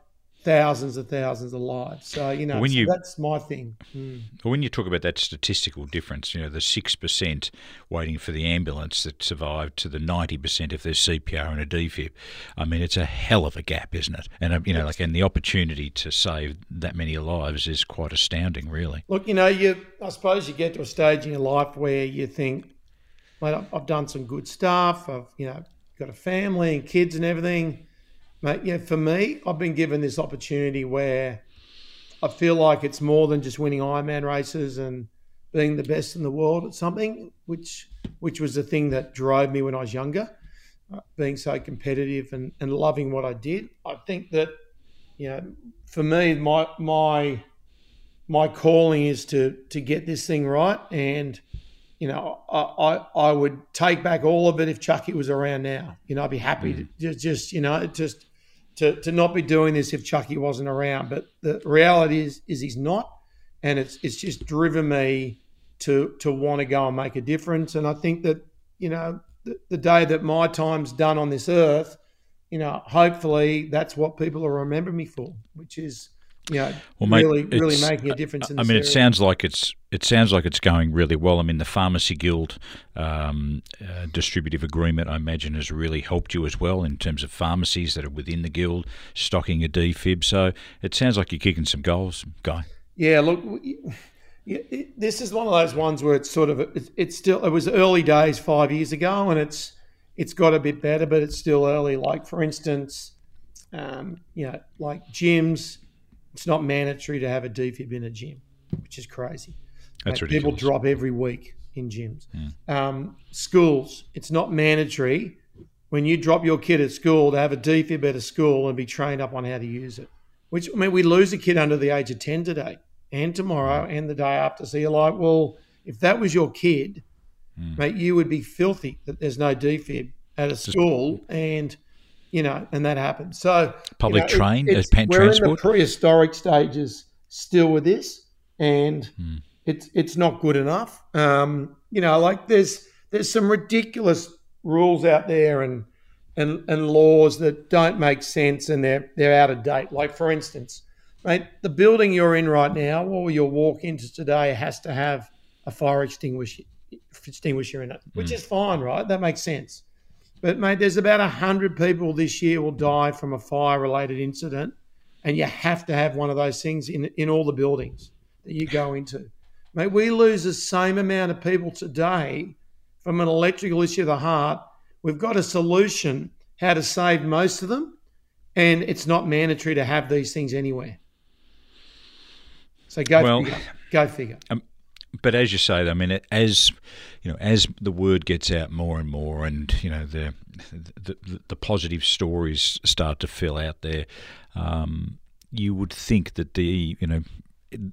thousands 0.45 0.95
and 0.95 1.10
thousands 1.10 1.53
of 1.53 1.60
lives. 1.60 2.08
So 2.08 2.29
you 2.29 2.45
know 2.45 2.62
When 2.62 2.69
so 2.69 2.77
you- 2.77 2.86
that's 2.86 3.17
my 3.17 3.39
thing. 3.39 3.75
Mm. 3.95 4.21
When 4.43 4.62
you 4.62 4.69
talk 4.69 4.86
about 4.86 5.01
that 5.01 5.17
statistical 5.17 5.86
difference, 5.88 6.36
you 6.36 6.41
know, 6.41 6.49
the 6.49 6.62
6% 6.62 7.51
waiting 7.89 8.19
for 8.19 8.31
the 8.31 8.45
ambulance 8.45 9.03
that 9.03 9.23
survived 9.23 9.75
to 9.77 9.89
the 9.89 9.97
90% 9.97 10.71
if 10.71 10.84
there's 10.84 10.99
CPR 10.99 11.51
and 11.51 11.60
a 11.60 11.65
defib, 11.65 12.12
I 12.55 12.63
mean, 12.65 12.84
it's 12.84 12.95
a 12.95 13.05
hell 13.05 13.47
of 13.47 13.58
a 13.58 13.63
gap, 13.63 13.95
isn't 13.95 14.13
it? 14.13 14.27
And, 14.39 14.53
uh, 14.53 14.60
you 14.63 14.73
know, 14.73 14.86
like, 14.86 14.99
and 14.99 15.15
the 15.15 15.23
opportunity 15.23 15.89
to 15.89 16.12
save 16.12 16.58
that 16.69 16.95
many 16.95 17.17
lives 17.17 17.67
is 17.67 17.84
quite 17.84 18.13
astounding, 18.13 18.69
really. 18.69 19.03
Look, 19.08 19.27
you 19.27 19.34
know, 19.34 19.47
you 19.47 19.75
I 19.99 20.10
suppose 20.10 20.47
you 20.47 20.53
get 20.53 20.75
to 20.75 20.81
a 20.81 20.86
stage 20.86 21.25
in 21.25 21.31
your 21.31 21.41
life 21.41 21.75
where 21.75 22.05
you 22.05 22.27
think, 22.27 22.67
mate, 23.41 23.55
I've 23.73 23.88
done 23.88 24.08
some 24.08 24.25
good 24.25 24.47
stuff. 24.47 25.10
I've, 25.10 25.25
you 25.38 25.47
know, 25.47 25.63
got 25.97 26.10
a 26.10 26.13
family 26.13 26.75
and 26.75 26.86
kids 26.88 27.15
and 27.15 27.25
everything. 27.25 27.88
Mate, 28.45 28.63
yeah, 28.63 28.77
for 28.77 28.95
me, 28.95 29.41
I've 29.47 29.58
been 29.58 29.73
given 29.73 30.01
this 30.01 30.19
opportunity 30.19 30.86
where 30.86 31.41
I 32.21 32.27
feel 32.27 32.53
like 32.53 32.84
it's 32.84 33.01
more 33.01 33.27
than 33.27 33.41
just 33.41 33.58
winning 33.58 33.79
Ironman 33.79 34.23
races 34.23 34.77
and 34.77 35.08
being 35.51 35.77
the 35.77 35.84
best 35.84 36.15
in 36.15 36.21
the 36.21 36.29
world 36.29 36.63
at 36.63 36.75
something, 36.75 37.31
which 37.47 37.89
which 38.19 38.39
was 38.39 38.53
the 38.53 38.62
thing 38.62 38.91
that 38.91 39.15
drove 39.15 39.49
me 39.49 39.63
when 39.63 39.73
I 39.73 39.79
was 39.79 39.95
younger, 39.95 40.29
uh, 40.93 40.99
being 41.17 41.38
so 41.38 41.60
competitive 41.60 42.34
and, 42.34 42.51
and 42.60 42.71
loving 42.71 43.12
what 43.12 43.25
I 43.25 43.34
did. 43.34 43.69
I 43.84 43.95
think 44.05 44.29
that, 44.29 44.49
you 45.17 45.29
know, 45.29 45.41
for 45.88 46.03
me, 46.03 46.36
my 46.36 46.67
my 46.77 47.43
my 48.27 48.47
calling 48.47 49.08
is 49.08 49.25
to 49.25 49.58
to 49.69 49.81
get 49.81 50.05
this 50.05 50.27
thing 50.27 50.45
right 50.45 50.79
and 50.91 51.41
you 51.97 52.08
know 52.08 52.41
I, 52.47 52.62
I 52.62 53.05
I 53.15 53.31
would 53.31 53.60
take 53.73 54.03
back 54.03 54.23
all 54.23 54.47
of 54.47 54.60
it 54.60 54.69
if 54.69 54.79
Chucky 54.79 55.13
was 55.13 55.31
around 55.31 55.63
now 55.63 55.97
you 56.05 56.13
know 56.13 56.23
I'd 56.23 56.29
be 56.29 56.38
happy 56.38 56.73
to 56.73 56.88
just, 56.99 57.19
just 57.19 57.51
you 57.51 57.62
know 57.62 57.88
just 57.88 58.24
to, 58.77 59.01
to 59.01 59.11
not 59.11 59.33
be 59.33 59.41
doing 59.41 59.73
this 59.73 59.93
if 59.93 60.03
Chucky 60.03 60.38
wasn't 60.38 60.69
around. 60.69 61.09
But 61.09 61.27
the 61.41 61.61
reality 61.65 62.19
is 62.19 62.41
is 62.47 62.61
he's 62.61 62.77
not. 62.77 63.11
And 63.63 63.79
it's 63.79 63.97
it's 64.03 64.17
just 64.17 64.45
driven 64.45 64.88
me 64.88 65.41
to 65.79 66.15
to 66.19 66.31
want 66.31 66.59
to 66.59 66.65
go 66.65 66.88
and 66.88 66.95
make 66.95 67.15
a 67.15 67.21
difference. 67.21 67.75
And 67.75 67.88
I 67.88 67.93
think 67.93 68.23
that 68.23 68.45
you 68.77 68.89
know 68.89 69.19
the, 69.45 69.57
the 69.69 69.77
day 69.77 70.05
that 70.05 70.23
my 70.23 70.47
time's 70.47 70.91
done 70.91 71.17
on 71.17 71.29
this 71.29 71.47
earth 71.47 71.97
you 72.49 72.59
know 72.59 72.81
hopefully 72.85 73.67
that's 73.67 73.95
what 73.97 74.17
people 74.17 74.41
will 74.41 74.49
remember 74.49 74.91
me 74.91 75.05
for 75.05 75.33
which 75.55 75.77
is 75.77 76.09
know 76.51 76.73
Well, 76.99 77.10
mate, 77.10 77.23
really 77.23 77.43
really 77.43 77.81
making 77.81 78.12
a 78.12 78.15
difference 78.15 78.49
in 78.49 78.60
I 78.60 78.63
mean, 78.63 78.77
it 78.77 78.86
sounds 78.86 79.19
like 79.19 79.43
it's 79.43 79.73
it 79.91 80.03
sounds 80.03 80.31
like 80.31 80.45
it's 80.45 80.60
going 80.60 80.91
really 80.91 81.15
well. 81.15 81.39
I 81.39 81.43
mean, 81.43 81.58
the 81.58 81.65
Pharmacy 81.65 82.15
Guild 82.15 82.58
um, 82.95 83.63
uh, 83.81 84.08
distributive 84.12 84.63
agreement, 84.63 85.10
I 85.10 85.15
imagine, 85.15 85.53
has 85.55 85.71
really 85.71 86.01
helped 86.01 86.34
you 86.34 86.45
as 86.45 86.60
well 86.60 86.84
in 86.84 86.97
terms 86.97 87.23
of 87.23 87.31
pharmacies 87.31 87.93
that 87.93 88.05
are 88.05 88.10
within 88.10 88.41
the 88.41 88.49
guild 88.49 88.86
stocking 89.13 89.63
a 89.63 89.69
defib. 89.69 90.23
So 90.23 90.51
it 90.81 90.93
sounds 90.93 91.17
like 91.17 91.31
you're 91.31 91.39
kicking 91.39 91.65
some 91.65 91.81
goals, 91.81 92.25
guy. 92.43 92.65
Yeah, 92.95 93.21
look, 93.21 93.41
yeah, 94.45 94.60
this 94.97 95.21
is 95.21 95.34
one 95.34 95.47
of 95.47 95.53
those 95.53 95.73
ones 95.73 96.03
where 96.03 96.15
it's 96.15 96.29
sort 96.29 96.49
of 96.49 96.60
it's, 96.60 96.91
it's 96.95 97.17
still 97.17 97.43
it 97.43 97.49
was 97.49 97.67
early 97.67 98.03
days 98.03 98.38
five 98.38 98.71
years 98.71 98.91
ago, 98.91 99.29
and 99.31 99.39
it's 99.39 99.73
it's 100.17 100.34
got 100.34 100.53
a 100.53 100.60
bit 100.60 100.81
better, 100.81 101.05
but 101.05 101.23
it's 101.23 101.38
still 101.38 101.65
early. 101.65 101.97
Like 101.97 102.27
for 102.27 102.43
instance, 102.43 103.13
um, 103.73 104.21
you 104.34 104.45
know, 104.47 104.60
like 104.77 105.05
gyms, 105.08 105.77
it's 106.36 106.45
not 106.45 106.65
mandatory 106.65 107.17
to 107.19 107.30
have 107.30 107.45
a 107.45 107.50
defib 107.50 107.93
in 107.93 108.04
a 108.04 108.10
gym, 108.10 108.41
which 108.82 108.98
is 108.98 109.08
crazy. 109.08 109.56
That's 110.04 110.21
Like, 110.21 110.30
people 110.30 110.52
drop 110.52 110.86
every 110.86 111.10
week 111.10 111.56
in 111.76 111.88
gyms. 111.88 112.28
Hmm. 112.34 112.71
Um, 112.74 113.15
schools, 113.32 114.04
it's 114.13 114.32
not 114.32 114.52
mandatory 114.52 115.38
when 115.91 116.06
you 116.06 116.17
drop 116.17 116.43
your 116.43 116.58
kid 116.58 116.82
at 116.82 116.91
school 116.91 117.32
to 117.32 117.38
have 117.38 117.54
a 117.54 117.58
defib 117.58 118.04
at 118.04 118.17
a 118.17 118.21
school 118.21 118.67
and 118.67 118.76
be 118.76 118.86
trained 118.86 119.21
up 119.21 119.34
on 119.34 119.45
how 119.45 119.58
to 119.58 119.65
use 119.65 119.98
it. 119.98 120.10
Which 120.50 120.69
I 120.74 120.78
mean, 120.78 120.91
we 120.91 121.04
lose 121.04 121.32
a 121.32 121.38
kid 121.38 121.56
under 121.56 121.78
the 121.78 121.91
age 121.91 122.12
of 122.12 122.19
ten 122.19 122.43
today, 122.43 122.80
and 123.13 123.34
tomorrow, 123.34 123.86
hmm. 123.86 123.91
and 123.91 124.10
the 124.10 124.15
day 124.15 124.36
after. 124.36 124.65
So 124.65 124.78
you're 124.78 124.91
like, 124.91 125.17
well, 125.17 125.58
if 125.86 126.02
that 126.02 126.19
was 126.19 126.34
your 126.34 126.52
kid, 126.52 127.02
hmm. 127.58 127.76
mate, 127.78 127.95
you 127.95 128.13
would 128.15 128.28
be 128.28 128.41
filthy 128.41 129.00
that 129.06 129.21
there's 129.21 129.38
no 129.38 129.56
defib 129.56 130.12
at 130.38 130.52
a 130.52 130.58
school, 130.58 131.21
and 131.30 131.78
you 132.36 132.43
know, 132.43 132.67
and 132.74 132.86
that 132.86 132.98
happens. 132.98 133.39
So 133.39 133.74
Public 133.98 134.24
you 134.24 134.28
know, 134.28 134.34
it- 134.34 134.38
train, 134.38 134.67
it's- 134.67 134.88
uh, 134.91 134.95
pan- 134.95 135.08
we're 135.10 135.21
in 135.21 135.28
transport? 135.30 135.58
the 135.60 135.62
prehistoric 135.69 136.34
stages 136.34 137.06
still 137.30 137.71
with 137.71 137.86
this, 137.86 138.26
and 138.60 139.10
it's 139.65 139.89
it's 139.93 140.17
not 140.17 140.41
good 140.41 140.58
enough. 140.58 141.02
Um, 141.13 141.78
you 141.91 142.02
know, 142.02 142.19
like 142.19 142.48
there's 142.50 142.86
there's 143.12 143.32
some 143.32 143.50
ridiculous 143.50 144.21
rules 144.63 145.06
out 145.06 145.28
there 145.30 145.62
and 145.62 145.86
and 146.36 146.63
and 146.67 146.89
laws 146.89 147.39
that 147.39 147.69
don't 147.69 147.98
make 148.00 148.21
sense 148.21 148.67
and 148.67 148.84
they're 148.84 149.10
they're 149.15 149.39
out 149.41 149.50
of 149.50 149.63
date. 149.63 149.93
Like 149.93 150.13
for 150.17 150.30
instance, 150.30 150.82
mate, 151.24 151.43
the 151.62 151.69
building 151.69 152.12
you're 152.12 152.36
in 152.36 152.50
right 152.50 152.74
now, 152.74 153.06
or 153.06 153.32
you'll 153.32 153.50
walk 153.63 153.86
into 153.86 154.12
today, 154.13 154.54
has 154.54 154.82
to 154.82 154.91
have 154.93 155.30
a 155.65 155.71
fire 155.71 156.04
extinguisher 156.04 156.63
extinguisher 157.28 157.82
in 157.82 157.91
it, 157.91 158.02
which 158.13 158.32
is 158.34 158.43
fine, 158.45 158.82
right? 158.82 159.08
That 159.08 159.21
makes 159.21 159.41
sense. 159.41 159.84
But 160.45 160.60
mate, 160.60 160.77
there's 160.77 160.97
about 160.97 161.27
hundred 161.27 161.75
people 161.75 162.13
this 162.13 162.39
year 162.39 162.62
will 162.62 162.69
die 162.69 163.12
from 163.12 163.34
a 163.34 163.39
fire-related 163.39 164.19
incident, 164.19 164.75
and 165.23 165.36
you 165.36 165.45
have 165.45 165.88
to 165.88 165.93
have 165.95 166.15
one 166.15 166.29
of 166.29 166.36
those 166.36 166.62
things 166.62 166.89
in 166.89 167.05
in 167.17 167.29
all 167.29 167.43
the 167.43 167.51
buildings 167.51 168.12
that 168.43 168.53
you 168.53 168.67
go 168.67 168.93
into. 168.93 169.27
Mate, 169.73 169.91
we 169.91 170.12
lose 170.12 170.43
the 170.43 170.53
same 170.53 170.99
amount 170.99 171.31
of 171.31 171.41
people 171.41 171.71
today 171.71 172.55
from 172.99 173.21
an 173.21 173.27
electrical 173.27 173.81
issue 173.81 174.01
of 174.01 174.08
the 174.08 174.19
heart. 174.19 174.62
We've 175.01 175.17
got 175.17 175.36
a 175.36 175.41
solution 175.41 176.29
how 176.58 176.75
to 176.75 176.84
save 176.84 177.23
most 177.23 177.63
of 177.63 177.69
them, 177.69 177.97
and 178.55 178.84
it's 178.84 179.08
not 179.08 179.27
mandatory 179.27 179.73
to 179.73 179.84
have 179.84 180.10
these 180.10 180.31
things 180.31 180.53
anywhere. 180.53 180.99
So 182.88 183.01
go 183.01 183.23
well, 183.23 183.43
figure. 183.43 183.62
Go 183.89 184.08
figure. 184.08 184.38
Um, 184.51 184.62
but 185.21 185.36
as 185.36 185.51
you 185.51 185.58
say, 185.58 185.89
I 185.89 185.93
mean, 185.93 186.19
as 186.32 186.71
you 187.21 187.32
know, 187.32 187.38
as 187.39 187.67
the 187.82 187.91
word 187.91 188.25
gets 188.25 188.51
out 188.51 188.71
more 188.71 188.99
and 188.99 189.10
more, 189.10 189.45
and 189.45 189.73
you 189.84 189.89
know 189.89 190.06
the 190.06 190.34
the, 190.71 191.17
the, 191.23 191.41
the 191.47 191.56
positive 191.56 192.04
stories 192.04 192.80
start 192.84 193.19
to 193.21 193.28
fill 193.28 193.58
out 193.58 193.82
there, 193.82 194.06
um, 194.56 195.19
you 195.51 195.73
would 195.75 195.93
think 195.93 196.36
that 196.36 196.54
the 196.54 196.97
you 196.99 197.08
know 197.08 197.23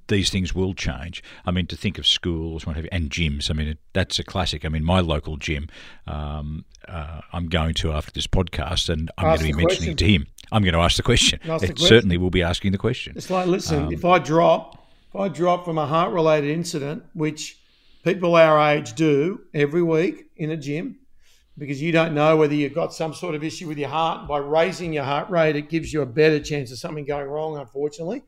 these 0.09 0.31
things 0.31 0.55
will 0.55 0.75
change. 0.75 1.23
I 1.45 1.51
mean, 1.51 1.67
to 1.67 1.77
think 1.77 1.99
of 1.99 2.07
schools 2.07 2.67
what 2.67 2.77
have 2.77 2.85
you, 2.85 2.91
and 2.93 3.11
gyms. 3.11 3.51
I 3.51 3.55
mean, 3.55 3.77
that's 3.93 4.19
a 4.19 4.25
classic. 4.25 4.65
I 4.65 4.69
mean, 4.69 4.85
my 4.85 5.01
local 5.01 5.37
gym, 5.37 5.69
um, 6.07 6.65
uh, 6.89 7.21
I'm 7.33 7.49
going 7.49 7.75
to 7.75 7.93
after 7.93 8.13
this 8.13 8.27
podcast, 8.27 8.89
and 8.89 9.11
I'm 9.19 9.27
ask 9.27 9.43
going 9.43 9.53
to 9.53 9.57
be 9.57 9.65
mentioning 9.65 9.97
question. 9.97 9.97
to 9.97 10.13
him. 10.13 10.27
I'm 10.51 10.63
going 10.63 10.75
to 10.75 10.81
ask 10.81 10.97
the 10.97 11.03
question. 11.03 11.41
Ask 11.49 11.65
it 11.65 11.79
certainly 11.79 12.19
will 12.19 12.31
be 12.31 12.43
asking 12.43 12.73
the 12.73 12.79
question. 12.79 13.15
It's 13.17 13.31
like, 13.31 13.47
listen, 13.47 13.85
um, 13.85 13.93
if 13.93 14.05
I 14.05 14.19
drop, 14.19 14.82
if 15.13 15.21
I 15.21 15.29
drop 15.29 15.65
from 15.65 15.77
a 15.77 15.87
heart-related 15.87 16.51
incident, 16.51 17.05
which 17.13 17.59
people 18.03 18.35
our 18.35 18.59
age 18.73 18.95
do 18.95 19.43
every 19.53 19.83
week 19.83 20.27
in 20.37 20.51
a 20.51 20.57
gym, 20.57 20.99
because 21.59 21.83
you 21.83 21.93
don't 21.93 22.15
know 22.15 22.37
whether 22.37 22.55
you've 22.55 22.75
got 22.75 22.95
some 22.95 23.13
sort 23.13 23.35
of 23.35 23.45
issue 23.45 23.69
with 23.69 23.77
your 23.77 23.91
heart. 23.91 24.27
By 24.27 24.39
raising 24.39 24.93
your 24.93 25.05
heart 25.05 25.29
rate, 25.29 25.55
it 25.55 25.69
gives 25.69 25.93
you 25.93 26.01
a 26.01 26.07
better 26.07 26.41
chance 26.41 26.73
of 26.73 26.79
something 26.79 27.05
going 27.05 27.29
wrong. 27.29 27.59
Unfortunately. 27.59 28.23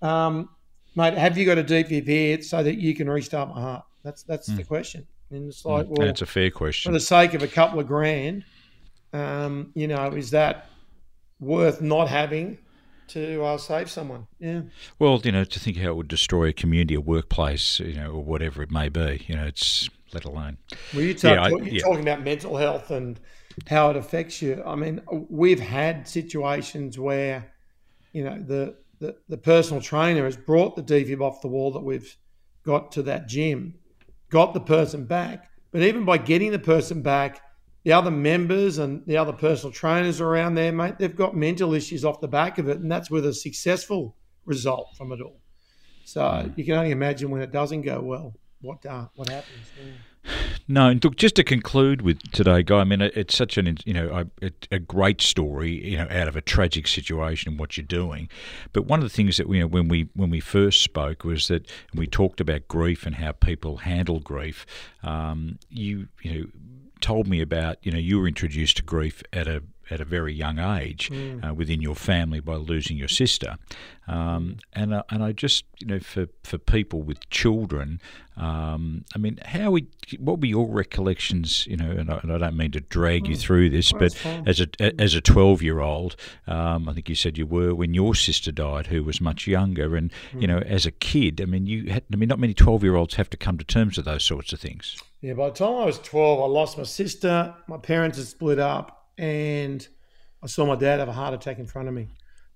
Um, 0.00 0.48
mate, 0.96 1.14
have 1.14 1.36
you 1.36 1.44
got 1.44 1.58
a 1.58 1.64
DPP 1.64 2.42
so 2.42 2.62
that 2.62 2.76
you 2.76 2.94
can 2.94 3.10
restart 3.10 3.50
my 3.50 3.60
heart? 3.60 3.84
That's 4.02 4.22
that's 4.22 4.48
mm. 4.48 4.56
the 4.56 4.64
question. 4.64 5.06
And 5.30 5.48
it's 5.48 5.64
like, 5.66 5.86
well, 5.88 6.08
it's 6.08 6.22
a 6.22 6.26
fair 6.26 6.50
question. 6.50 6.90
For 6.90 6.94
the 6.94 7.00
sake 7.00 7.34
of 7.34 7.42
a 7.42 7.48
couple 7.48 7.78
of 7.78 7.86
grand, 7.86 8.44
um, 9.12 9.70
you 9.74 9.86
know, 9.86 10.08
is 10.08 10.30
that 10.30 10.66
worth 11.40 11.82
not 11.82 12.08
having 12.08 12.58
to 13.12 13.42
uh, 13.44 13.58
save 13.58 13.90
someone? 13.90 14.26
Yeah. 14.38 14.62
Well, 14.98 15.20
you 15.24 15.32
know, 15.32 15.44
to 15.44 15.60
think 15.60 15.76
how 15.78 15.90
it 15.90 15.96
would 15.96 16.08
destroy 16.08 16.48
a 16.48 16.52
community, 16.52 16.94
a 16.94 17.00
workplace, 17.00 17.80
you 17.80 17.94
know, 17.94 18.10
or 18.10 18.24
whatever 18.24 18.62
it 18.62 18.70
may 18.70 18.88
be, 18.88 19.24
you 19.26 19.36
know, 19.36 19.44
it's 19.44 19.88
let 20.12 20.24
alone. 20.24 20.58
Well, 20.92 21.02
you 21.02 21.14
talk, 21.14 21.36
yeah, 21.36 21.48
you're 21.48 21.64
yeah. 21.64 21.82
talking 21.82 22.02
about 22.02 22.22
mental 22.22 22.56
health 22.56 22.90
and 22.90 23.18
how 23.66 23.90
it 23.90 23.96
affects 23.96 24.42
you. 24.42 24.62
I 24.64 24.74
mean, 24.74 25.00
we've 25.28 25.60
had 25.60 26.08
situations 26.08 26.98
where, 26.98 27.52
you 28.12 28.24
know, 28.24 28.42
the 28.42 28.76
the, 28.98 29.16
the 29.28 29.36
personal 29.36 29.82
trainer 29.82 30.24
has 30.24 30.36
brought 30.36 30.76
the 30.76 30.82
defib 30.82 31.20
off 31.20 31.40
the 31.40 31.48
wall 31.48 31.72
that 31.72 31.82
we've 31.82 32.16
got 32.64 32.92
to 32.92 33.02
that 33.02 33.26
gym, 33.26 33.74
got 34.30 34.54
the 34.54 34.60
person 34.60 35.06
back. 35.06 35.50
But 35.72 35.82
even 35.82 36.04
by 36.04 36.18
getting 36.18 36.52
the 36.52 36.58
person 36.60 37.02
back, 37.02 37.40
the 37.84 37.92
other 37.92 38.10
members 38.10 38.78
and 38.78 39.04
the 39.06 39.16
other 39.16 39.32
personal 39.32 39.72
trainers 39.72 40.20
around 40.20 40.54
there, 40.54 40.72
mate, 40.72 40.98
they've 40.98 41.16
got 41.16 41.36
mental 41.36 41.74
issues 41.74 42.04
off 42.04 42.20
the 42.20 42.28
back 42.28 42.58
of 42.58 42.68
it. 42.68 42.78
And 42.78 42.90
that's 42.90 43.10
with 43.10 43.26
a 43.26 43.34
successful 43.34 44.16
result 44.44 44.88
from 44.96 45.12
it 45.12 45.20
all. 45.20 45.40
So 46.04 46.50
you 46.56 46.64
can 46.64 46.74
only 46.74 46.90
imagine 46.90 47.30
when 47.30 47.42
it 47.42 47.52
doesn't 47.52 47.82
go 47.82 48.00
well, 48.00 48.34
what 48.60 48.84
uh, 48.86 49.06
what 49.14 49.28
happens. 49.28 49.66
Yeah. 49.76 49.92
No, 50.68 50.88
and 50.88 51.02
look, 51.02 51.16
just 51.16 51.34
to 51.34 51.44
conclude 51.44 52.02
with 52.02 52.22
today, 52.30 52.62
Guy. 52.62 52.78
I 52.78 52.84
mean, 52.84 53.02
it's 53.02 53.36
such 53.36 53.58
an 53.58 53.76
you 53.84 53.92
know 53.92 54.28
a, 54.40 54.50
a, 54.70 54.78
great 54.78 55.20
story, 55.20 55.90
you 55.90 55.98
know, 55.98 56.06
out 56.08 56.28
of 56.28 56.36
a 56.36 56.40
tragic 56.40 56.86
situation 56.86 57.50
and 57.50 57.58
what 57.58 57.76
you're 57.76 57.84
doing. 57.84 58.28
But 58.72 58.86
one 58.86 59.00
of 59.00 59.02
the 59.02 59.14
things 59.14 59.36
that 59.38 59.48
we, 59.48 59.56
you 59.56 59.64
know, 59.64 59.66
when 59.66 59.88
we 59.88 60.08
when 60.14 60.30
we 60.30 60.38
first 60.38 60.80
spoke 60.80 61.24
was 61.24 61.48
that 61.48 61.68
we 61.92 62.06
talked 62.06 62.40
about 62.40 62.68
grief 62.68 63.04
and 63.04 63.16
how 63.16 63.32
people 63.32 63.78
handle 63.78 64.20
grief. 64.20 64.64
Um, 65.02 65.58
you 65.68 66.06
you 66.22 66.40
know 66.40 66.46
told 67.02 67.26
me 67.26 67.40
about 67.40 67.76
you 67.82 67.92
know 67.92 67.98
you 67.98 68.18
were 68.18 68.28
introduced 68.28 68.78
to 68.78 68.82
grief 68.82 69.22
at 69.32 69.46
a 69.46 69.62
at 69.92 70.00
a 70.00 70.04
very 70.04 70.32
young 70.32 70.58
age 70.58 71.10
mm. 71.10 71.48
uh, 71.48 71.54
within 71.54 71.80
your 71.82 71.94
family 71.94 72.40
by 72.40 72.56
losing 72.56 72.96
your 72.96 73.08
sister. 73.08 73.58
Um, 74.08 74.56
and 74.72 74.92
uh, 74.92 75.04
and 75.10 75.22
I 75.22 75.30
just 75.30 75.64
you 75.78 75.86
know 75.86 76.00
for, 76.00 76.26
for 76.42 76.58
people 76.58 77.02
with 77.02 77.28
children, 77.30 78.00
um, 78.36 79.04
I 79.14 79.18
mean, 79.18 79.38
how 79.44 79.70
we 79.70 79.86
what 80.18 80.40
were 80.40 80.46
your 80.46 80.66
recollections? 80.66 81.66
You 81.68 81.76
know, 81.76 81.90
and 81.90 82.10
I, 82.10 82.18
and 82.22 82.32
I 82.32 82.38
don't 82.38 82.56
mean 82.56 82.72
to 82.72 82.80
drag 82.80 83.28
you 83.28 83.36
mm. 83.36 83.40
through 83.40 83.70
this, 83.70 83.92
but 83.92 84.14
as 84.44 84.60
a 84.60 85.00
as 85.00 85.14
a 85.14 85.20
twelve 85.20 85.62
year 85.62 85.78
old, 85.78 86.16
um, 86.48 86.88
I 86.88 86.94
think 86.94 87.08
you 87.08 87.14
said 87.14 87.38
you 87.38 87.46
were 87.46 87.76
when 87.76 87.94
your 87.94 88.16
sister 88.16 88.50
died, 88.50 88.88
who 88.88 89.04
was 89.04 89.20
much 89.20 89.46
younger, 89.46 89.94
and 89.94 90.10
you 90.36 90.48
know, 90.48 90.58
mm. 90.58 90.66
as 90.66 90.84
a 90.84 90.90
kid, 90.90 91.40
I 91.40 91.44
mean, 91.44 91.66
you 91.66 91.92
had, 91.92 92.02
I 92.12 92.16
mean, 92.16 92.28
not 92.28 92.40
many 92.40 92.54
twelve 92.54 92.82
year 92.82 92.96
olds 92.96 93.14
have 93.14 93.30
to 93.30 93.36
come 93.36 93.56
to 93.58 93.64
terms 93.64 93.96
with 93.96 94.06
those 94.06 94.24
sorts 94.24 94.52
of 94.52 94.58
things. 94.58 94.96
Yeah, 95.20 95.34
by 95.34 95.50
the 95.50 95.54
time 95.54 95.76
I 95.76 95.84
was 95.84 96.00
twelve, 96.00 96.40
I 96.40 96.46
lost 96.46 96.76
my 96.76 96.84
sister. 96.84 97.54
My 97.68 97.78
parents 97.78 98.18
had 98.18 98.26
split 98.26 98.58
up 98.58 99.01
and 99.18 99.86
I 100.42 100.46
saw 100.46 100.66
my 100.66 100.76
dad 100.76 101.00
have 101.00 101.08
a 101.08 101.12
heart 101.12 101.34
attack 101.34 101.58
in 101.58 101.66
front 101.66 101.88
of 101.88 101.94
me. 101.94 102.08